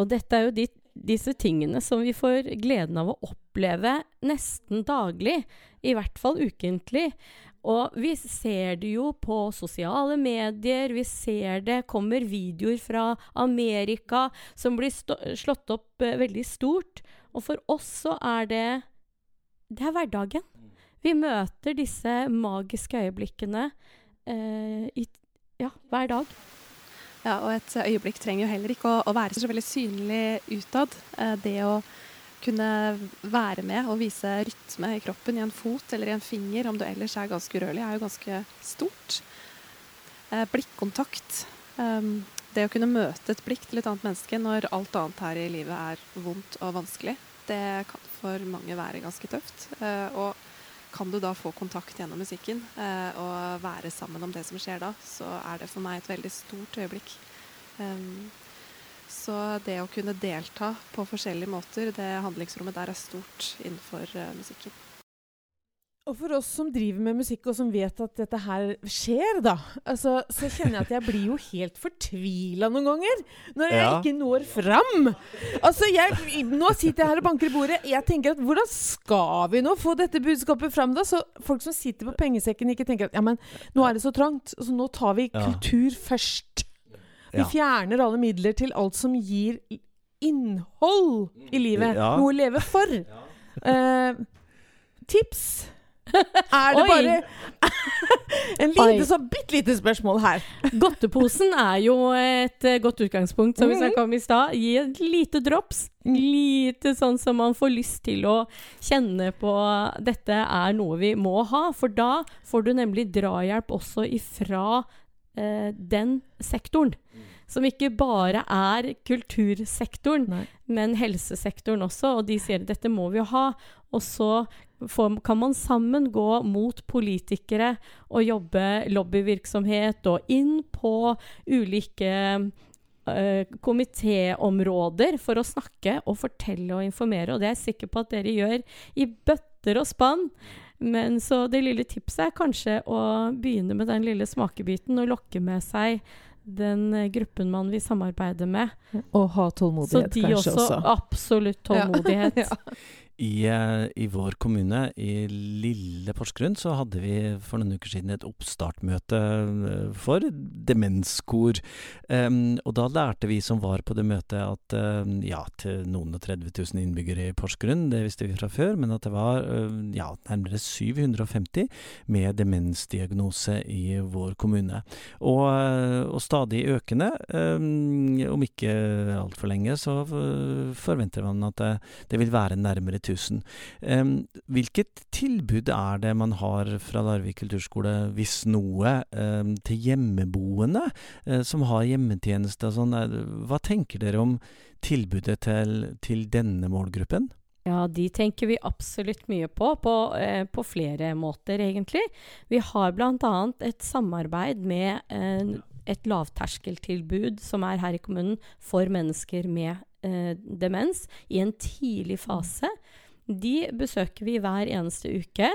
Og 0.00 0.08
dette 0.08 0.38
er 0.38 0.46
jo 0.46 0.54
de, 0.56 0.66
disse 0.96 1.34
tingene 1.36 1.82
som 1.84 2.00
vi 2.00 2.14
får 2.16 2.48
gleden 2.62 2.96
av 3.02 3.12
å 3.12 3.18
oppleve 3.28 3.98
nesten 4.24 4.80
daglig, 4.88 5.42
i 5.84 5.92
hvert 5.98 6.16
fall 6.16 6.40
ukentlig. 6.40 7.10
Og 7.62 7.94
vi 7.94 8.14
ser 8.18 8.80
det 8.82 8.94
jo 8.96 9.12
på 9.22 9.36
sosiale 9.54 10.16
medier, 10.18 10.90
vi 10.90 11.04
ser 11.06 11.62
det 11.62 11.84
kommer 11.90 12.24
videoer 12.26 12.80
fra 12.82 13.04
Amerika 13.38 14.28
som 14.58 14.74
blir 14.78 14.90
slått 15.38 15.70
opp 15.70 16.02
uh, 16.02 16.16
veldig 16.18 16.44
stort. 16.46 17.04
Og 17.32 17.46
for 17.46 17.62
oss 17.70 17.86
så 18.02 18.16
er 18.18 18.50
det 18.50 18.66
Det 19.72 19.86
er 19.88 19.94
hverdagen. 19.94 20.42
Vi 21.02 21.14
møter 21.18 21.74
disse 21.74 22.26
magiske 22.30 22.98
øyeblikkene 23.08 23.70
eh, 24.28 24.84
i, 24.94 25.06
ja, 25.58 25.70
hver 25.90 26.10
dag. 26.12 26.34
Ja, 27.24 27.38
og 27.40 27.54
et 27.54 27.74
øyeblikk 27.78 28.20
trenger 28.22 28.44
jo 28.44 28.50
heller 28.52 28.74
ikke 28.74 28.90
å, 28.90 29.00
å 29.10 29.14
være 29.16 29.38
så 29.38 29.50
veldig 29.50 29.64
synlig 29.66 30.22
utad. 30.52 30.94
Eh, 31.18 31.34
det 31.42 31.56
å 31.66 31.80
kunne 32.44 32.68
være 33.22 33.64
med 33.66 33.88
og 33.90 34.00
vise 34.00 34.34
rytme 34.48 34.96
i 34.96 35.02
kroppen 35.04 35.38
i 35.38 35.44
en 35.44 35.54
fot 35.54 35.94
eller 35.94 36.10
i 36.10 36.14
en 36.16 36.24
finger, 36.24 36.68
om 36.68 36.78
du 36.78 36.84
ellers 36.86 37.16
er 37.16 37.30
ganske 37.30 37.58
urørlig, 37.58 37.82
er 37.84 37.96
jo 37.96 38.04
ganske 38.04 38.42
stort. 38.72 39.18
Eh, 40.32 40.46
blikkontakt. 40.52 41.44
Um, 41.76 42.22
det 42.52 42.66
å 42.66 42.72
kunne 42.72 42.88
møte 42.88 43.32
et 43.32 43.44
blikk 43.44 43.64
til 43.68 43.80
et 43.80 43.88
annet 43.88 44.04
menneske 44.04 44.38
når 44.40 44.68
alt 44.76 44.96
annet 44.98 45.20
her 45.24 45.40
i 45.40 45.50
livet 45.52 45.72
er 45.72 46.24
vondt 46.24 46.58
og 46.60 46.74
vanskelig, 46.76 47.14
det 47.48 47.62
kan 47.88 48.08
for 48.18 48.44
mange 48.48 48.76
være 48.76 49.00
ganske 49.04 49.30
tøft. 49.32 49.68
Uh, 49.80 50.08
og 50.24 50.48
kan 50.92 51.10
du 51.10 51.18
da 51.20 51.32
få 51.34 51.52
kontakt 51.56 51.98
gjennom 51.98 52.20
musikken 52.20 52.58
eh, 52.76 53.16
og 53.16 53.62
være 53.62 53.90
sammen 53.90 54.22
om 54.26 54.32
det 54.32 54.44
som 54.44 54.60
skjer 54.60 54.82
da, 54.82 54.90
så 55.00 55.24
er 55.40 55.62
det 55.62 55.70
for 55.72 55.80
meg 55.84 56.02
et 56.02 56.10
veldig 56.10 56.32
stort 56.34 56.76
øyeblikk. 56.76 57.14
Så 59.12 59.34
det 59.66 59.76
å 59.82 59.90
kunne 59.92 60.16
delta 60.16 60.72
på 60.94 61.04
forskjellige 61.06 61.52
måter, 61.52 61.92
det 61.94 62.08
handlingsrommet 62.24 62.78
der 62.78 62.94
er 62.94 62.98
stort 62.98 63.52
innenfor 63.62 64.08
uh, 64.16 64.32
musikken. 64.38 64.72
Og 66.10 66.16
for 66.18 66.34
oss 66.34 66.48
som 66.56 66.66
driver 66.74 66.98
med 67.06 67.20
musikk, 67.20 67.44
og 67.46 67.54
som 67.54 67.68
vet 67.70 68.00
at 68.02 68.16
dette 68.18 68.38
her 68.42 68.72
skjer, 68.90 69.38
da, 69.44 69.52
altså, 69.86 70.16
så 70.34 70.48
kjenner 70.50 70.80
jeg 70.80 70.86
at 70.88 70.94
jeg 70.96 71.04
blir 71.06 71.28
jo 71.28 71.36
helt 71.44 71.78
fortvila 71.78 72.66
noen 72.74 72.88
ganger 72.88 73.22
når 73.54 73.70
jeg 73.70 73.84
ja. 73.84 73.92
ikke 74.00 74.14
når 74.16 74.46
fram. 74.50 75.12
Altså, 75.60 75.86
jeg, 75.94 76.42
Nå 76.50 76.72
sitter 76.74 77.04
jeg 77.04 77.12
her 77.12 77.22
og 77.22 77.28
banker 77.28 77.46
i 77.46 77.54
bordet. 77.54 77.78
Jeg 77.86 78.02
tenker 78.08 78.34
at 78.34 78.42
hvordan 78.42 78.66
skal 78.72 79.46
vi 79.54 79.62
nå 79.62 79.76
få 79.78 79.94
dette 80.00 80.24
budskapet 80.26 80.74
fram, 80.74 80.98
da? 80.98 81.06
Så 81.06 81.22
folk 81.46 81.62
som 81.62 81.76
sitter 81.76 82.10
på 82.10 82.18
pengesekken, 82.18 82.74
ikke 82.74 82.88
tenker 82.88 83.06
at 83.06 83.14
ja, 83.14 83.22
men 83.22 83.38
nå 83.78 83.86
er 83.86 83.94
det 83.94 84.02
så 84.02 84.10
trangt, 84.10 84.56
så 84.58 84.74
nå 84.74 84.90
tar 84.90 85.14
vi 85.20 85.30
kultur 85.30 85.94
først. 86.10 86.66
Vi 87.32 87.48
fjerner 87.54 88.02
alle 88.04 88.20
midler 88.20 88.56
til 88.56 88.74
alt 88.76 88.98
som 88.98 89.14
gir 89.16 89.58
innhold 90.22 91.30
i 91.50 91.60
livet. 91.60 91.98
Noe 91.98 92.30
å 92.30 92.36
leve 92.36 92.62
for. 92.64 92.98
Uh, 93.52 94.16
tips? 95.04 95.68
Er 96.12 96.76
det 96.76 96.84
bare 96.88 97.16
En 98.64 98.72
lite, 98.72 99.04
så 99.06 99.18
bitte 99.20 99.54
lite 99.54 99.74
spørsmål 99.76 100.20
her. 100.22 100.46
Godteposen 100.80 101.52
er 101.58 101.76
jo 101.84 101.96
et 102.16 102.64
uh, 102.64 102.78
godt 102.82 103.02
utgangspunkt, 103.04 103.58
som 103.58 103.68
vi 103.68 103.76
mhm. 103.76 103.82
snakka 103.82 104.06
om 104.06 104.16
i 104.16 104.20
stad. 104.22 104.56
Gi 104.56 104.72
et 104.80 105.02
lite 105.04 105.42
drops. 105.44 105.84
Mm. 106.08 106.16
Lite 106.16 106.94
sånn 106.98 107.20
som 107.20 107.38
man 107.38 107.54
får 107.54 107.74
lyst 107.74 108.00
til 108.08 108.24
å 108.26 108.36
kjenne 108.80 109.30
på 109.36 109.52
dette 110.00 110.40
er 110.42 110.74
noe 110.80 110.96
vi 111.00 111.12
må 111.12 111.44
ha. 111.52 111.68
For 111.76 111.92
da 111.92 112.24
får 112.48 112.66
du 112.66 112.72
nemlig 112.80 113.10
drahjelp 113.14 113.76
også 113.76 114.08
ifra 114.08 114.82
den 115.34 116.18
sektoren. 116.44 116.94
Som 117.52 117.66
ikke 117.68 117.90
bare 117.92 118.44
er 118.48 118.92
kultursektoren, 119.08 120.24
Nei. 120.30 120.44
men 120.72 120.94
helsesektoren 120.96 121.84
også. 121.84 122.18
Og 122.20 122.26
de 122.30 122.38
sier 122.40 122.64
dette 122.64 122.88
må 122.92 123.10
vi 123.12 123.20
jo 123.20 123.26
ha. 123.32 123.46
Og 123.92 124.04
så 124.04 124.30
får, 124.88 125.20
kan 125.26 125.38
man 125.38 125.54
sammen 125.54 126.10
gå 126.14 126.42
mot 126.48 126.80
politikere 126.88 127.74
og 128.08 128.24
jobbe 128.24 128.66
lobbyvirksomhet 128.92 130.08
og 130.10 130.32
inn 130.32 130.62
på 130.72 131.14
ulike 131.50 132.14
uh, 132.40 133.44
komitéområder 133.68 135.20
for 135.20 135.40
å 135.40 135.46
snakke 135.46 136.00
og 136.06 136.18
fortelle 136.24 136.72
og 136.78 136.86
informere. 136.86 137.34
Og 137.34 137.42
det 137.42 137.50
er 137.50 137.56
jeg 137.56 137.64
sikker 137.66 137.92
på 137.92 138.04
at 138.04 138.12
dere 138.14 138.36
gjør 138.36 138.60
i 138.96 139.08
bøtter 139.12 139.80
og 139.82 139.88
spann. 139.88 140.30
Men 140.82 141.20
så 141.22 141.46
det 141.50 141.62
lille 141.64 141.86
tipset 141.88 142.26
er 142.26 142.36
kanskje 142.36 142.80
å 142.90 142.98
begynne 143.32 143.76
med 143.78 143.88
den 143.90 144.04
lille 144.06 144.26
smakebiten 144.28 144.98
og 145.02 145.10
lokke 145.14 145.42
med 145.42 145.64
seg 145.64 146.02
den 146.42 146.94
eh, 146.94 147.06
gruppen 147.06 147.50
man 147.50 147.70
vil 147.70 147.82
samarbeide 147.82 148.46
med. 148.46 148.68
Og 149.14 149.28
ha 149.36 149.50
tålmodighet, 149.50 150.14
kanskje 150.14 150.34
også. 150.34 150.50
Så 150.50 150.56
de 150.56 150.64
også. 150.64 150.80
Absolutt 150.96 151.62
tålmodighet. 151.68 152.42
Ja. 152.44 152.56
I, 153.22 153.46
I, 153.96 154.06
vår 154.10 154.34
kommune, 154.42 154.88
i 154.96 155.28
lille 155.30 156.10
Porsgrunn, 156.16 156.56
så 156.58 156.72
hadde 156.74 156.98
vi 156.98 157.14
for 157.38 157.62
noen 157.62 157.76
uker 157.78 157.92
siden 157.92 158.10
et 158.10 158.24
oppstartmøte 158.26 159.18
eh, 159.20 159.92
for 159.94 160.26
demenskor. 160.66 161.60
Um, 162.10 162.58
og 162.66 162.74
da 162.74 162.88
lærte 162.90 163.28
vi 163.30 163.38
som 163.44 163.60
var 163.62 163.84
på 163.86 163.94
det 163.94 164.04
møtet 164.08 164.40
at 164.42 164.74
um, 164.74 165.20
ja, 165.22 165.44
til 165.62 165.84
noen 165.86 166.16
og 166.18 166.24
30 166.24 166.50
000 166.50 166.82
innbyggere 166.82 167.28
i 167.30 167.36
Porsgrunn, 167.38 167.84
det 167.92 168.00
visste 168.08 168.26
vi 168.26 168.34
fra 168.40 168.48
før, 168.50 168.74
men 168.82 168.90
at 168.96 169.06
det 169.06 169.14
var 169.14 169.46
um, 169.46 169.92
ja, 169.94 170.08
nærmere 170.26 170.58
750 170.58 171.70
med 172.10 172.40
demensdiagnose 172.40 173.60
i 173.70 174.00
vår 174.02 174.34
kommune. 174.34 174.82
Og, 175.22 175.46
og 176.10 176.18
stadig 176.22 176.64
økende. 176.74 177.12
om 178.32 178.42
ikke 178.42 178.72
altfor 179.14 179.50
lenge, 179.50 179.76
så 179.78 180.00
forventer 180.74 181.22
man 181.22 181.46
at 181.52 181.58
det, 181.60 181.72
det 182.10 182.22
vil 182.24 182.34
være 182.34 182.58
nærmere 182.58 182.98
1000. 182.98 183.11
Um, 183.80 184.14
hvilket 184.52 185.04
tilbud 185.14 185.70
er 185.72 186.02
det 186.02 186.14
man 186.18 186.36
har 186.40 186.70
fra 186.82 187.04
Larvik 187.06 187.42
kulturskole, 187.42 188.12
hvis 188.16 188.42
noe, 188.50 189.00
til 189.66 189.86
hjemmeboende 189.88 190.86
uh, 190.88 191.42
som 191.46 191.66
har 191.70 191.86
hjemmetjeneste 191.90 192.70
og 192.70 192.76
sånn? 192.78 192.96
Hva 193.48 193.60
tenker 193.62 194.02
dere 194.02 194.22
om 194.22 194.36
tilbudet 194.82 195.40
til, 195.46 195.78
til 196.02 196.26
denne 196.32 196.70
målgruppen? 196.72 197.30
Ja, 197.62 197.84
de 197.86 198.08
tenker 198.10 198.48
vi 198.50 198.58
absolutt 198.66 199.28
mye 199.30 199.46
på, 199.46 199.68
på, 199.84 199.94
eh, 200.18 200.42
på 200.50 200.64
flere 200.66 201.12
måter, 201.14 201.62
egentlig. 201.62 202.02
Vi 202.50 202.58
har 202.58 202.94
bl.a. 202.96 203.34
et 203.62 203.86
samarbeid 203.86 204.64
med 204.66 204.98
eh, 205.14 205.60
et 205.86 206.10
lavterskeltilbud 206.10 207.38
som 207.42 207.62
er 207.66 207.78
her 207.82 207.94
i 207.94 208.02
kommunen 208.02 208.40
for 208.58 208.90
mennesker 208.90 209.46
med 209.46 209.76
eh, 210.02 210.34
demens 210.34 211.06
i 211.30 211.38
en 211.42 211.54
tidlig 211.54 212.18
fase. 212.24 212.70
De 213.26 213.70
besøker 213.78 214.24
vi 214.26 214.38
hver 214.42 214.66
eneste 214.66 215.08
uke 215.22 215.46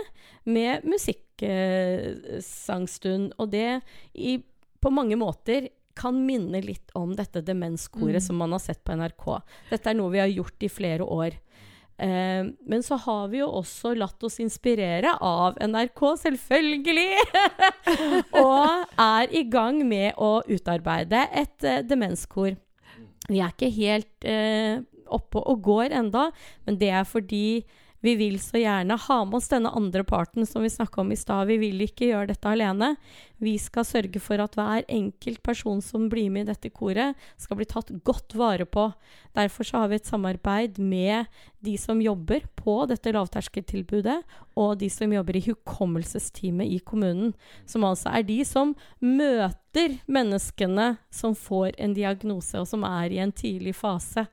med 0.47 0.86
musikksangstund. 0.88 3.34
og 3.38 3.51
det 3.51 3.82
i, 4.13 4.39
på 4.80 4.89
mange 4.89 5.15
måter 5.19 5.67
kan 5.97 6.25
minne 6.25 6.62
litt 6.62 6.91
om 6.95 7.15
dette 7.17 7.41
demenskoret 7.41 8.21
mm. 8.21 8.27
som 8.27 8.36
man 8.38 8.51
har 8.53 8.60
sett 8.62 8.84
på 8.86 8.93
NRK. 8.95 9.41
Dette 9.71 9.89
er 9.89 9.93
noe 9.97 10.12
vi 10.13 10.19
har 10.21 10.32
gjort 10.32 10.63
i 10.63 10.69
flere 10.69 11.03
år. 11.03 11.32
Eh, 11.97 12.45
men 12.69 12.84
så 12.86 12.95
har 13.01 13.27
vi 13.32 13.39
jo 13.41 13.49
også 13.58 13.95
latt 13.97 14.23
oss 14.27 14.38
inspirere 14.43 15.15
av 15.17 15.58
NRK, 15.58 16.03
selvfølgelig! 16.21 17.17
og 18.43 18.86
er 19.01 19.34
i 19.34 19.43
gang 19.49 19.82
med 19.88 20.13
å 20.21 20.45
utarbeide 20.45 21.25
et 21.34 21.63
eh, 21.65 21.82
demenskor. 21.88 22.53
Vi 23.27 23.41
er 23.41 23.51
ikke 23.51 23.73
helt 23.73 24.30
eh, 24.30 24.86
oppe 25.13 25.41
og 25.41 25.62
går 25.65 25.96
enda, 25.98 26.30
men 26.67 26.80
det 26.82 26.91
er 26.93 27.08
fordi 27.08 27.65
vi 28.00 28.13
vil 28.13 28.36
så 28.39 28.60
gjerne 28.62 28.93
ha 29.08 29.15
med 29.26 29.39
oss 29.39 29.50
denne 29.50 29.72
andre 29.74 30.04
parten 30.06 30.46
som 30.46 30.62
vi 30.62 30.70
snakka 30.70 31.02
om 31.02 31.12
i 31.12 31.17
stad. 31.17 31.48
Vi 31.50 31.58
vil 31.58 31.82
ikke 31.82 32.12
gjøre 32.12 32.30
dette 32.30 32.50
alene. 32.50 32.91
Vi 33.41 33.56
skal 33.62 33.88
sørge 33.89 34.22
for 34.22 34.41
at 34.43 34.54
hver 34.58 34.86
enkelt 34.86 35.41
person 35.46 35.82
som 35.82 36.06
blir 36.12 36.30
med 36.34 36.46
i 36.46 36.52
dette 36.52 36.70
koret, 36.70 37.17
skal 37.41 37.58
bli 37.58 37.65
tatt 37.70 37.89
godt 38.06 38.36
vare 38.38 38.67
på. 38.70 38.86
Derfor 39.38 39.65
så 39.65 39.82
har 39.82 39.89
vi 39.89 39.98
et 39.98 40.10
samarbeid 40.10 40.78
med 40.78 41.26
de 41.65 41.74
som 41.82 42.02
jobber 42.02 42.46
på 42.60 42.78
dette 42.89 43.15
lavterskeltilbudet, 43.17 44.20
og 44.54 44.78
de 44.78 44.91
som 44.93 45.13
jobber 45.13 45.39
i 45.39 45.46
hukommelsesteamet 45.50 46.78
i 46.78 46.80
kommunen. 46.86 47.34
Som 47.65 47.88
altså 47.88 48.13
er 48.13 48.30
de 48.30 48.43
som 48.46 48.76
møter 49.02 49.98
menneskene 50.06 50.93
som 51.10 51.34
får 51.34 51.74
en 51.82 51.98
diagnose, 51.98 52.62
og 52.62 52.70
som 52.70 52.86
er 52.86 53.17
i 53.17 53.22
en 53.26 53.34
tidlig 53.34 53.74
fase. 53.82 54.28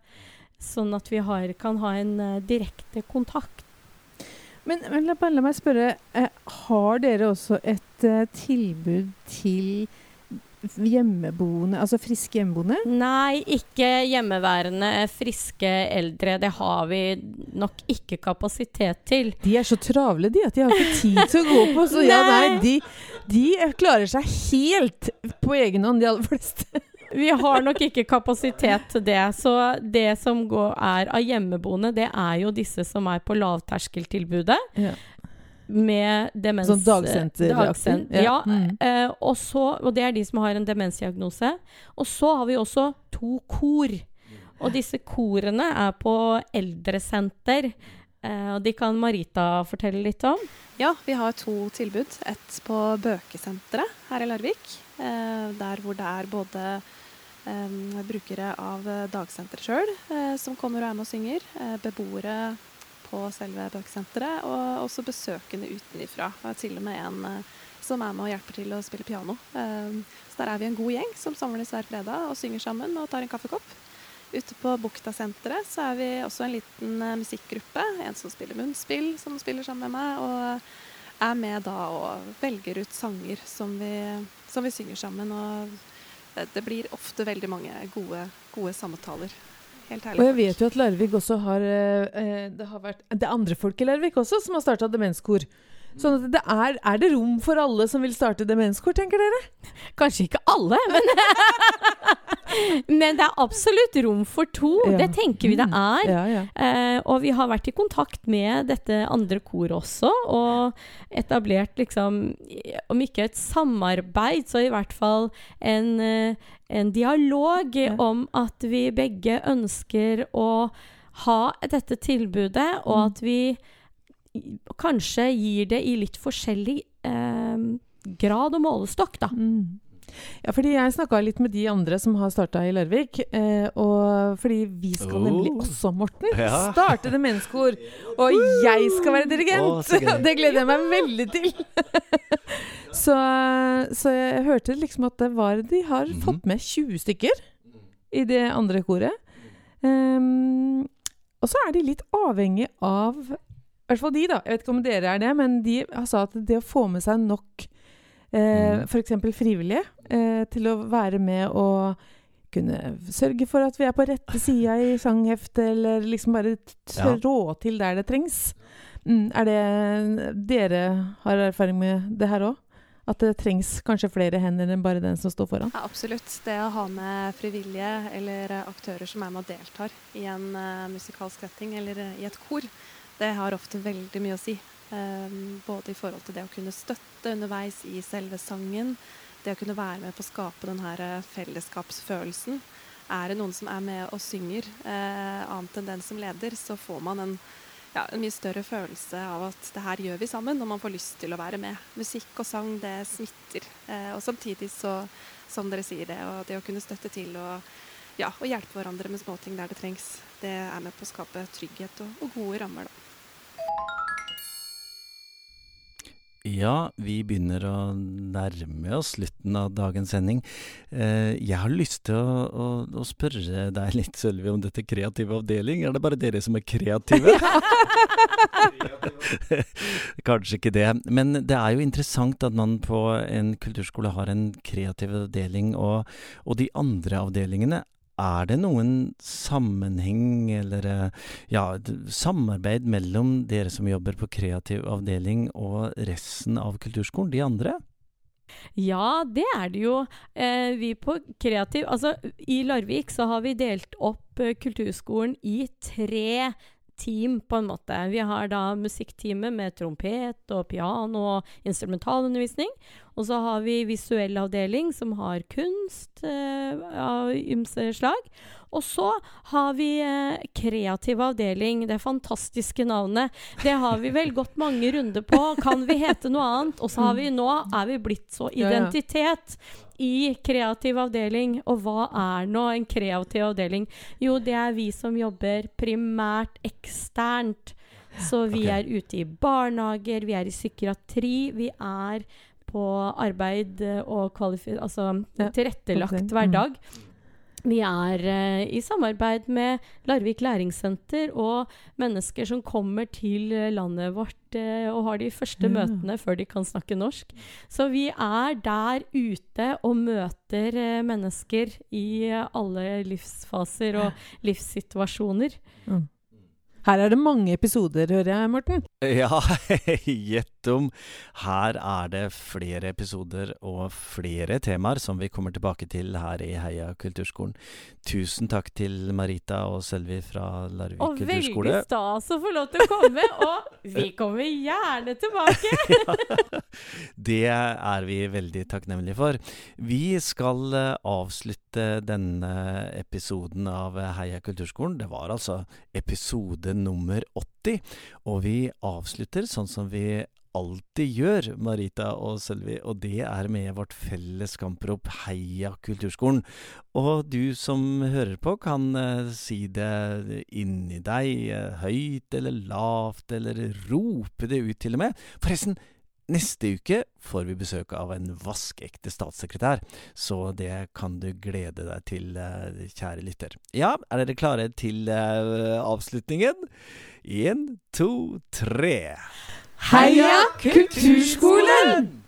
Sånn 0.63 0.95
at 0.97 1.11
vi 1.13 1.21
har, 1.25 1.51
kan 1.61 1.79
ha 1.83 1.95
en 2.01 2.15
uh, 2.21 2.41
direkte 2.43 3.05
kontakt. 3.11 3.65
Men, 4.65 4.81
men 4.91 5.05
la, 5.09 5.17
la, 5.21 5.45
meg 5.45 5.57
spørre, 5.59 5.91
eh, 6.17 6.31
har 6.65 7.03
dere 7.05 7.29
også 7.35 7.61
et 7.61 8.07
uh, 8.09 8.25
tilbud 8.33 9.13
til 9.29 9.85
hjemmeboende, 10.65 11.79
altså 11.81 11.99
friske 12.01 12.39
hjemmeboende? 12.39 12.79
Nei, 12.89 13.43
ikke 13.57 13.89
hjemmeværende 14.09 14.91
friske 15.13 15.71
eldre. 15.93 16.39
Det 16.43 16.51
har 16.59 16.89
vi 16.91 17.03
nok 17.61 17.85
ikke 17.91 18.19
kapasitet 18.25 19.05
til. 19.09 19.35
De 19.45 19.57
er 19.61 19.69
så 19.69 19.79
travle, 19.81 20.31
de, 20.33 20.45
at 20.47 20.57
de 20.57 20.65
har 20.65 20.73
ikke 20.73 21.03
tid 21.03 21.21
til 21.33 21.43
å 21.43 21.51
gå 21.51 21.67
på. 21.77 21.87
Så 21.93 22.01
nei. 22.05 22.09
ja, 22.09 22.23
nei, 22.31 22.49
de, 22.65 22.75
de 23.31 23.45
klarer 23.81 24.09
seg 24.17 24.29
helt 24.31 25.13
på 25.45 25.57
egen 25.61 25.87
hånd, 25.87 26.03
de 26.03 26.11
aller 26.13 26.29
fleste. 26.33 26.85
Vi 27.15 27.31
har 27.31 27.63
nok 27.63 27.81
ikke 27.87 28.05
kapasitet 28.09 28.89
til 28.91 29.03
det. 29.07 29.23
Så 29.39 29.55
det 29.81 30.19
som 30.21 30.45
går, 30.51 30.75
er 30.75 31.11
av 31.15 31.23
hjemmeboende, 31.23 31.93
det 31.95 32.09
er 32.11 32.39
jo 32.43 32.53
disse 32.55 32.85
som 32.89 33.07
er 33.11 33.23
på 33.25 33.37
lavterskeltilbudet. 33.39 34.59
Ja. 34.83 34.95
Med 35.65 36.35
demens 36.37 36.69
Sånn 36.69 36.83
dagsenter? 36.85 37.55
dagsenter 37.57 38.21
ja. 38.21 38.35
ja. 38.37 38.41
Mm. 38.45 38.75
Eh, 38.77 39.13
og, 39.15 39.33
så, 39.41 39.63
og 39.81 39.95
det 39.97 40.03
er 40.05 40.13
de 40.13 40.25
som 40.27 40.43
har 40.45 40.59
en 40.59 40.67
demensdiagnose. 40.67 41.55
Og 41.97 42.09
så 42.09 42.35
har 42.41 42.51
vi 42.51 42.59
også 42.61 42.91
to 43.15 43.39
kor. 43.49 43.95
Og 44.61 44.73
disse 44.75 45.01
korene 45.07 45.71
er 45.87 45.95
på 45.99 46.15
eldresenter. 46.55 47.71
Eh, 48.25 48.51
og 48.57 48.61
de 48.65 48.75
kan 48.77 48.97
Marita 48.99 49.63
fortelle 49.69 50.03
litt 50.05 50.25
om. 50.29 50.41
Ja, 50.81 50.95
vi 51.07 51.17
har 51.17 51.33
to 51.39 51.69
tilbud. 51.75 52.19
Et 52.27 52.61
på 52.67 52.81
Bøkesenteret 53.05 54.11
her 54.11 54.25
i 54.25 54.29
Larvik. 54.29 54.77
Eh, 54.99 55.49
der 55.59 55.83
hvor 55.83 55.97
det 55.99 56.07
er 56.09 56.31
både 56.31 56.65
brukere 58.09 58.55
av 58.59 58.89
eh, 58.89 59.05
dagsenteret 59.13 59.65
sjøl 59.65 59.91
eh, 60.11 60.37
som 60.41 60.57
kommer 60.57 60.85
og 60.85 60.91
er 60.91 60.97
med 60.97 61.05
og 61.05 61.11
synger. 61.11 61.45
Eh, 61.61 61.77
beboere 61.83 62.37
på 63.05 63.21
selve 63.37 63.69
bøkesenteret, 63.71 64.47
og 64.49 64.85
også 64.87 65.05
besøkende 65.07 65.69
utenifra. 65.71 66.31
Til 66.59 66.79
og 66.81 66.87
med 66.87 66.99
en 66.99 67.45
som 67.85 68.01
er 68.03 68.15
med 68.17 68.25
og 68.25 68.31
hjelper 68.33 68.57
til 68.57 68.73
å 68.73 68.81
spille 68.83 69.05
piano. 69.07 69.37
Så 69.53 70.39
der 70.39 70.51
er 70.51 70.59
vi 70.59 70.67
en 70.71 70.79
god 70.79 70.95
gjeng 70.97 71.13
som 71.21 71.37
samles 71.37 71.71
hver 71.71 71.87
fredag 71.87 72.31
og 72.31 72.39
synger 72.41 72.65
sammen 72.65 72.97
og 72.99 73.07
tar 73.13 73.23
en 73.23 73.31
kaffekopp. 73.31 73.75
Ute 74.33 74.57
på 74.59 74.73
Buktasenteret 74.83 75.69
så 75.69 75.91
er 75.93 76.01
vi 76.01 76.09
også 76.25 76.47
en 76.47 76.57
liten 76.57 77.07
musikkgruppe. 77.21 77.85
En 78.09 78.19
som 78.19 78.33
spiller 78.33 78.59
munnspill, 78.59 79.13
som 79.21 79.37
spiller 79.39 79.69
sammen 79.69 79.85
med 79.85 79.95
meg. 79.95 80.25
Og 80.25 81.23
er 81.29 81.39
med 81.39 81.69
da 81.69 81.77
og 81.93 82.35
velger 82.41 82.81
ut 82.83 82.97
sanger 82.97 83.45
som 83.47 83.77
vi, 83.79 83.95
som 84.51 84.65
vi 84.65 84.75
synger 84.75 84.99
sammen. 85.05 85.31
og 85.31 85.94
det 86.35 86.63
blir 86.67 86.89
ofte 86.95 87.27
veldig 87.27 87.51
mange 87.51 87.73
gode, 87.95 88.25
gode 88.55 88.73
samtaler. 88.77 89.33
Helt. 89.89 90.07
Og 90.15 90.25
jeg 90.25 90.37
vet 90.39 90.61
jo 90.61 90.69
at 90.71 90.77
Larvik 90.81 91.15
også 91.19 91.37
har 91.45 91.61
eh, 91.61 92.07
eh, 92.17 92.45
Det 92.57 92.67
har 92.71 92.81
vært 92.81 93.03
det 93.13 93.29
andre 93.29 93.57
folk 93.59 93.83
i 93.83 93.89
Larvik 93.89 94.17
også 94.17 94.39
som 94.41 94.57
har 94.57 94.65
starta 94.65 94.89
demenskor. 94.89 95.45
Sånn 96.01 96.19
at 96.19 96.31
det 96.35 96.43
er, 96.51 96.79
er 96.83 96.99
det 96.99 97.13
rom 97.13 97.37
for 97.43 97.61
alle 97.61 97.87
som 97.91 98.03
vil 98.03 98.15
starte 98.17 98.47
demenskor, 98.49 98.97
tenker 98.97 99.21
dere? 99.21 99.43
Kanskje 99.99 100.29
ikke 100.29 100.43
alle, 100.51 100.81
men 100.91 101.11
Men 102.87 103.19
det 103.19 103.25
er 103.25 103.41
absolutt 103.43 103.97
rom 104.05 104.23
for 104.29 104.49
to. 104.55 104.73
Ja. 104.87 104.99
Det 105.03 105.09
tenker 105.17 105.51
vi 105.51 105.59
det 105.59 105.67
mm. 105.71 105.77
er. 105.79 106.11
Ja, 106.11 106.25
ja. 106.31 106.43
Eh, 106.55 106.99
og 107.03 107.23
vi 107.25 107.33
har 107.35 107.49
vært 107.51 107.69
i 107.71 107.75
kontakt 107.75 108.29
med 108.31 108.69
dette 108.71 109.05
andre 109.11 109.41
koret 109.43 109.75
også, 109.75 110.11
og 110.31 110.85
etablert 111.15 111.79
liksom 111.81 112.21
Om 112.93 113.01
ikke 113.05 113.29
et 113.29 113.39
samarbeid, 113.39 114.47
så 114.51 114.65
i 114.65 114.71
hvert 114.73 114.93
fall 114.95 115.31
en, 115.61 115.89
eh, 116.01 116.53
en 116.69 116.93
dialog 116.95 117.79
om 117.99 118.27
at 118.37 118.67
vi 118.69 118.87
begge 118.95 119.41
ønsker 119.51 120.27
å 120.33 120.69
ha 121.25 121.41
dette 121.63 121.99
tilbudet, 122.03 122.85
og 122.85 122.97
mm. 122.97 123.05
at 123.09 123.23
vi 123.23 123.39
kanskje 124.81 125.31
gir 125.33 125.71
det 125.71 125.81
i 125.87 125.97
litt 126.01 126.19
forskjellig 126.21 126.81
eh, 127.07 127.65
grad 128.21 128.57
og 128.59 128.63
målestokk, 128.65 129.19
da. 129.23 129.31
Mm. 129.33 129.81
Ja, 130.45 130.53
fordi 130.55 130.75
jeg 130.75 130.93
snakka 130.95 131.21
litt 131.25 131.41
med 131.43 131.53
de 131.55 131.65
andre 131.71 131.97
som 131.99 132.15
har 132.21 132.31
starta 132.33 132.63
i 132.67 132.73
Larvik. 132.75 133.21
Eh, 133.25 133.67
og 133.81 134.37
fordi 134.43 134.61
vi 134.69 134.93
skal 134.99 135.19
oh. 135.19 135.25
nemlig 135.27 135.55
også, 135.65 135.93
Morten, 135.97 136.29
ja. 136.39 136.51
starte 136.71 137.13
Demenskor. 137.13 137.77
Og 138.23 138.37
jeg 138.65 138.91
skal 138.99 139.17
være 139.19 139.31
dirigent! 139.31 139.91
Oh, 139.91 140.21
det 140.27 140.37
gleder 140.39 140.63
jeg 140.63 140.71
meg 140.71 140.87
veldig 140.93 141.29
til. 141.35 141.51
så, 143.05 143.17
så, 143.91 144.15
jeg 144.15 144.47
hørte 144.47 144.79
liksom 144.79 145.09
at 145.11 145.19
det 145.23 145.33
var 145.35 145.63
De 145.63 145.83
har 145.83 146.07
mm 146.07 146.13
-hmm. 146.13 146.25
fått 146.25 146.47
med 146.47 146.61
20 146.61 146.99
stykker 146.99 147.43
i 148.13 148.25
det 148.25 148.51
andre 148.51 148.83
koret. 148.83 149.13
Um, 149.83 150.89
og 151.43 151.49
så 151.49 151.57
er 151.67 151.73
de 151.73 151.83
litt 151.83 152.03
avhengig 152.13 152.69
av 152.81 153.37
I 153.85 153.93
hvert 153.93 154.01
fall 154.01 154.13
de, 154.17 154.27
da. 154.31 154.39
Jeg 154.45 154.55
vet 154.55 154.63
ikke 154.65 154.73
om 154.75 154.83
dere 154.83 155.15
er 155.15 155.19
det, 155.21 155.31
men 155.37 155.59
de 155.63 155.79
sa 156.09 156.23
at 156.25 156.33
det 156.35 156.57
å 156.57 156.65
få 156.65 156.87
med 156.89 157.03
seg 157.05 157.21
nok 157.21 157.67
eh, 158.33 158.81
Mm. 158.81 158.85
f.eks. 158.89 159.13
frivillige 159.37 159.83
eh, 160.11 160.45
til 160.51 160.67
å 160.73 160.77
være 160.91 161.21
med 161.23 161.51
og 161.53 161.95
kunne 162.55 162.97
sørge 163.13 163.47
for 163.51 163.63
at 163.67 163.77
vi 163.79 163.85
er 163.85 163.93
på 163.95 164.07
rette 164.07 164.39
sida 164.41 164.77
i 164.81 164.97
sangheftet, 164.99 165.73
eller 165.75 166.01
liksom 166.07 166.33
bare 166.37 166.57
trå 166.87 167.13
Ja. 167.13 167.19
rå 167.23 167.55
til 167.61 167.79
der 167.79 167.95
det 167.99 168.07
trengs. 168.07 168.55
Mm, 169.05 169.31
er 169.35 169.45
det 169.45 170.47
Dere 170.49 170.83
har 171.25 171.37
erfaring 171.51 171.79
med 171.79 172.19
det 172.19 172.29
her 172.31 172.41
òg? 172.41 172.57
At 173.07 173.19
det 173.21 173.35
trengs 173.37 173.83
kanskje 173.85 174.09
flere 174.09 174.39
hender 174.41 174.71
enn 174.73 174.81
bare 174.83 174.99
den 175.03 175.17
som 175.21 175.29
står 175.31 175.47
foran? 175.51 175.71
Ja, 175.75 175.83
absolutt. 175.85 176.25
Det 176.47 176.55
å 176.57 176.71
ha 176.73 176.87
med 176.89 177.35
frivillige 177.37 177.91
eller 178.17 178.55
aktører 178.65 179.05
som 179.07 179.23
er 179.27 179.31
med 179.35 179.43
og 179.45 179.51
deltar 179.51 179.93
i 180.17 180.25
en 180.25 180.47
uh, 180.57 180.87
musikalsk 180.89 181.43
retting 181.45 181.75
eller 181.77 181.99
eh, 182.01 182.23
i 182.23 182.25
et 182.25 182.39
kor, 182.49 182.63
det 183.19 183.33
har 183.39 183.55
ofte 183.55 183.79
veldig 183.83 184.23
mye 184.23 184.39
å 184.39 184.41
si. 184.41 184.57
Um, 184.91 185.63
både 185.67 185.91
i 185.91 185.97
forhold 185.97 186.23
til 186.27 186.37
det 186.37 186.45
å 186.45 186.53
kunne 186.53 186.73
støtte 186.75 187.33
underveis 187.33 187.81
i 187.89 188.03
selve 188.05 188.39
sangen, 188.39 188.95
det 189.45 189.55
å 189.55 189.59
kunne 189.61 189.77
være 189.77 190.01
med 190.03 190.15
på 190.17 190.23
å 190.25 190.27
skape 190.27 190.69
den 190.69 190.81
her 190.85 191.01
eh, 191.05 191.27
fellesskapsfølelsen. 191.35 192.61
Er 193.13 193.29
det 193.31 193.37
noen 193.37 193.53
som 193.53 193.69
er 193.69 193.83
med 193.85 194.15
og 194.15 194.23
synger, 194.23 194.65
eh, 194.89 195.43
annet 195.53 195.77
enn 195.81 195.91
den 195.91 196.05
som 196.05 196.21
leder, 196.21 196.57
så 196.57 196.77
får 196.81 197.03
man 197.05 197.21
en, 197.21 197.35
ja, 197.93 198.07
en 198.07 198.23
mye 198.23 198.33
større 198.33 198.65
følelse 198.65 199.21
av 199.21 199.51
at 199.51 199.71
det 199.75 199.85
her 199.85 200.05
gjør 200.07 200.23
vi 200.23 200.31
sammen, 200.31 200.63
og 200.65 200.71
man 200.73 200.81
får 200.81 200.95
lyst 200.95 201.19
til 201.21 201.37
å 201.37 201.41
være 201.41 201.61
med. 201.61 201.77
Musikk 202.01 202.41
og 202.41 202.49
sang, 202.49 202.73
det 202.81 202.97
smitter. 203.11 203.69
Eh, 203.85 204.11
og 204.17 204.25
samtidig 204.25 204.71
så, 204.73 204.97
som 205.51 205.69
dere 205.73 205.85
sier 205.85 206.09
det, 206.09 206.21
og 206.25 206.45
det 206.49 206.61
å 206.61 206.65
kunne 206.65 206.85
støtte 206.85 207.13
til 207.13 207.37
og, 207.37 207.73
ja, 208.17 208.33
og 208.33 208.49
hjelpe 208.49 208.79
hverandre 208.79 209.13
med 209.13 209.21
småting 209.21 209.61
der 209.61 209.69
det 209.69 209.81
trengs, 209.81 210.15
det 210.41 210.57
er 210.65 210.81
med 210.81 210.97
på 210.97 211.05
å 211.05 211.13
skape 211.13 211.45
trygghet 211.53 212.05
og, 212.07 212.21
og 212.25 212.39
gode 212.39 212.65
rammer, 212.65 212.89
da. 212.89 213.04
Ja, 216.45 216.91
vi 217.01 217.23
begynner 217.25 217.63
å 217.65 217.77
nærme 217.97 218.91
oss 218.99 219.15
slutten 219.15 219.55
av 219.57 219.71
dagens 219.73 220.11
sending. 220.13 220.43
Eh, 220.93 221.33
jeg 221.41 221.57
har 221.57 221.73
lyst 221.73 222.03
til 222.05 222.19
å, 222.21 222.43
å, 222.53 222.67
å 223.01 223.05
spørre 223.09 223.71
deg 223.73 223.97
litt, 223.97 224.13
Sølvi, 224.21 224.51
om 224.53 224.61
dette 224.61 224.85
kreative 224.85 225.39
avdeling. 225.39 225.87
Er 225.89 225.97
det 225.97 226.03
bare 226.05 226.21
dere 226.21 226.43
som 226.45 226.59
er 226.61 226.67
kreative? 226.69 227.33
Kanskje 230.29 230.59
ikke 230.59 230.75
det. 230.75 230.91
Men 231.09 231.33
det 231.49 231.57
er 231.57 231.79
jo 231.79 231.85
interessant 231.85 232.45
at 232.45 232.53
man 232.57 232.77
på 232.85 233.01
en 233.25 233.55
kulturskole 233.57 234.13
har 234.13 234.29
en 234.29 234.51
kreativ 234.69 235.17
avdeling, 235.25 235.73
og, 235.73 236.05
og 236.45 236.61
de 236.61 236.69
andre 236.77 237.25
avdelingene 237.25 237.83
er 238.21 238.47
det 238.51 238.59
noen 238.63 238.93
sammenheng 239.23 240.51
eller 240.55 240.87
eh, 240.87 241.25
ja, 241.53 241.65
samarbeid 242.07 242.87
mellom 242.87 243.41
dere 243.51 243.73
som 243.73 243.89
jobber 243.91 244.19
på 244.21 244.31
kreativ 244.39 244.85
avdeling 244.87 245.49
og 245.55 245.97
resten 246.09 246.61
av 246.61 246.79
kulturskolen, 246.83 247.33
de 247.35 247.43
andre? 247.45 247.75
Ja, 248.79 249.25
det 249.27 249.47
er 249.57 249.71
det 249.73 249.83
jo. 249.83 249.97
Eh, 250.35 250.75
vi 250.79 250.93
på 250.95 251.17
Kreativ 251.41 251.87
Altså, 251.89 252.15
i 252.39 252.63
Larvik 252.67 253.11
så 253.11 253.27
har 253.31 253.45
vi 253.45 253.55
delt 253.59 253.97
opp 253.99 254.41
eh, 254.43 254.55
kulturskolen 254.55 255.37
i 255.43 255.65
tre 255.83 256.53
team, 256.97 257.41
på 257.41 257.57
en 257.57 257.71
måte. 257.71 257.97
Vi 258.13 258.19
har 258.19 258.49
da 258.49 258.75
musikkteamet 258.79 259.53
med 259.53 259.77
trompet 259.79 260.55
og 260.55 260.69
piano 260.71 261.25
og 261.37 261.55
instrumentalundervisning. 261.69 262.71
Og 263.15 263.29
så 263.29 263.39
har 263.39 263.63
vi 263.63 263.85
visuell 263.87 264.37
avdeling 264.41 264.91
som 264.95 265.15
har 265.21 265.45
kunst 265.53 266.25
eh, 266.27 266.83
av 266.99 267.31
ymse 267.35 267.93
slag. 267.95 268.31
Og 268.75 268.83
så 268.83 269.13
har 269.53 269.75
vi 269.79 269.89
eh, 270.03 270.43
kreativ 270.53 271.23
avdeling, 271.23 271.87
det 271.87 272.01
fantastiske 272.03 272.85
navnet. 272.85 273.31
Det 273.63 273.77
har 273.85 274.01
vi 274.03 274.11
vel 274.11 274.35
gått 274.35 274.57
mange 274.59 274.91
runder 274.93 275.23
på. 275.23 275.43
Kan 275.63 275.87
vi 275.87 276.01
hete 276.03 276.33
noe 276.33 276.49
annet? 276.57 276.83
Og 276.83 276.91
så 276.91 277.07
har 277.07 277.15
vi 277.21 277.31
nå 277.31 277.47
er 277.71 277.87
vi 277.93 278.01
blitt 278.03 278.33
så 278.35 278.51
identitet 278.51 279.59
i 280.03 280.35
kreativ 280.45 280.99
avdeling. 281.05 281.61
Og 281.71 281.85
hva 281.85 282.09
er 282.09 282.51
nå 282.51 282.67
en 282.73 282.87
kreativ 282.89 283.49
avdeling? 283.51 283.87
Jo, 284.23 284.39
det 284.43 284.57
er 284.59 284.75
vi 284.77 284.91
som 284.95 285.17
jobber 285.19 285.69
primært 285.79 286.61
eksternt. 286.67 287.75
Så 288.15 288.45
vi 288.47 288.67
okay. 288.69 288.85
er 288.85 289.01
ute 289.01 289.17
i 289.19 289.25
barnehager, 289.27 290.27
vi 290.29 290.37
er 290.39 290.47
i 290.47 290.55
psykiatri, 290.55 291.39
vi 291.55 291.71
er 291.75 292.23
på 292.71 292.85
arbeid 293.11 293.83
og 294.07 294.39
altså 294.43 295.09
tilrettelagt 295.39 296.15
hver 296.15 296.31
hverdag. 296.39 296.79
Vi 297.65 297.79
er 297.81 298.21
eh, 298.29 298.63
i 298.77 298.81
samarbeid 298.85 299.47
med 299.49 299.81
Larvik 300.05 300.43
læringssenter 300.45 301.31
og 301.33 301.71
mennesker 301.97 302.45
som 302.51 302.61
kommer 302.63 303.09
til 303.09 303.55
eh, 303.57 303.71
landet 303.73 304.13
vårt 304.17 304.59
eh, 304.61 304.91
og 304.93 305.05
har 305.09 305.23
de 305.23 305.31
første 305.33 305.65
Ja. 305.71 305.73
møtene 305.73 306.19
før 306.21 306.37
de 306.37 306.45
kan 306.45 306.65
snakke 306.69 306.95
norsk. 307.01 307.33
Så 307.73 307.89
vi 307.89 308.09
er 308.11 308.55
der 308.61 309.01
ute 309.17 309.71
og 309.83 309.97
møter 309.97 310.77
eh, 310.77 311.03
mennesker 311.09 311.73
i 311.91 312.29
alle 312.53 313.03
livsfaser 313.09 313.97
og 313.97 314.13
livssituasjoner. 314.45 315.57
Her 316.85 317.01
er 317.01 317.13
det 317.13 317.19
mange 317.21 317.55
episoder, 317.57 318.11
hører 318.13 318.29
jeg, 318.29 318.51
Morten. 318.53 318.83
Ja, 319.01 319.41
gjett 320.05 320.69
om. 320.69 320.91
Her 321.45 321.79
er 321.81 322.11
det 322.13 322.25
flere 322.37 322.91
episoder 322.93 323.55
og 323.65 323.89
flere 323.93 324.59
temaer 324.65 325.01
som 325.01 325.21
vi 325.21 325.31
kommer 325.33 325.55
tilbake 325.55 325.89
til 325.91 326.17
her 326.21 326.43
i 326.45 326.53
Heia 326.61 326.91
kulturskolen. 327.01 327.55
Tusen 328.05 328.51
takk 328.53 328.69
til 328.77 329.15
Marita 329.17 329.63
og 329.73 329.81
Selvi 329.85 330.21
fra 330.25 330.67
Larvik 330.69 331.01
Og 331.05 331.23
veldig 331.25 331.79
stas 331.87 332.29
å 332.35 332.39
få 332.43 332.53
lov 332.53 332.69
til 332.73 332.85
å 332.85 332.89
komme, 332.91 333.25
og 333.49 333.89
vi 333.97 334.11
kommer 334.17 334.45
gjerne 334.45 335.17
tilbake! 335.21 335.73
Det 337.31 337.47
er 337.49 338.05
vi 338.09 338.19
veldig 338.29 338.65
takknemlige 338.69 339.17
for. 339.17 339.39
Vi 339.81 340.19
skal 340.23 340.75
eh, 340.75 340.97
avslutte 341.07 342.01
denne 342.05 342.53
episoden 342.99 343.69
av 343.71 343.97
Heia 344.19 344.41
kulturskolen. 344.45 344.99
Det 345.01 345.09
var 345.13 345.33
altså 345.33 345.63
episode 345.97 346.74
nummer 346.75 347.25
80, 347.39 347.81
og 348.29 348.43
vi 348.45 348.59
avslutter 348.85 349.49
sånn 349.49 349.71
som 349.71 349.91
vi 349.93 350.25
alltid 350.55 351.17
gjør, 351.19 351.49
Marita 351.59 352.13
og 352.15 352.39
Sølvi, 352.43 352.77
og 352.87 353.01
det 353.03 353.25
er 353.27 353.49
med 353.51 353.73
vårt 353.77 353.95
felles 353.97 354.55
kamprop 354.61 355.11
Heia 355.25 355.75
kulturskolen. 355.85 356.45
Og 356.99 357.27
du 357.27 357.57
som 357.59 358.05
hører 358.05 358.37
på, 358.39 358.55
kan 358.63 358.93
eh, 358.99 359.33
si 359.35 359.65
det 359.67 360.45
inni 360.55 361.01
deg, 361.05 361.33
eh, 361.51 361.83
høyt 361.83 362.39
eller 362.39 362.55
lavt, 362.71 363.27
eller 363.35 363.67
rope 363.89 364.51
det 364.51 364.63
ut 364.63 364.79
til 364.85 364.95
og 364.99 365.05
med. 365.07 365.27
Forresten, 365.43 365.75
Neste 366.33 366.71
uke 366.79 367.03
får 367.21 367.45
vi 367.45 367.55
besøk 367.61 367.93
av 367.93 368.15
en 368.15 368.31
vaskeekte 368.41 369.11
statssekretær, 369.13 369.83
så 370.17 370.55
det 370.57 370.89
kan 370.97 371.19
du 371.21 371.35
glede 371.37 371.85
deg 371.85 372.05
til, 372.09 372.31
eh, 372.41 372.89
kjære 372.97 373.21
lytter. 373.27 373.59
Ja, 373.77 373.93
er 374.09 374.25
dere 374.25 374.35
klare 374.35 374.71
til 374.73 375.09
eh, 375.13 375.77
avslutningen? 375.85 376.65
Én, 377.29 377.77
to, 377.93 378.41
tre. 378.51 379.17
Heia 379.93 380.47
Kulturskolen! 380.65 382.24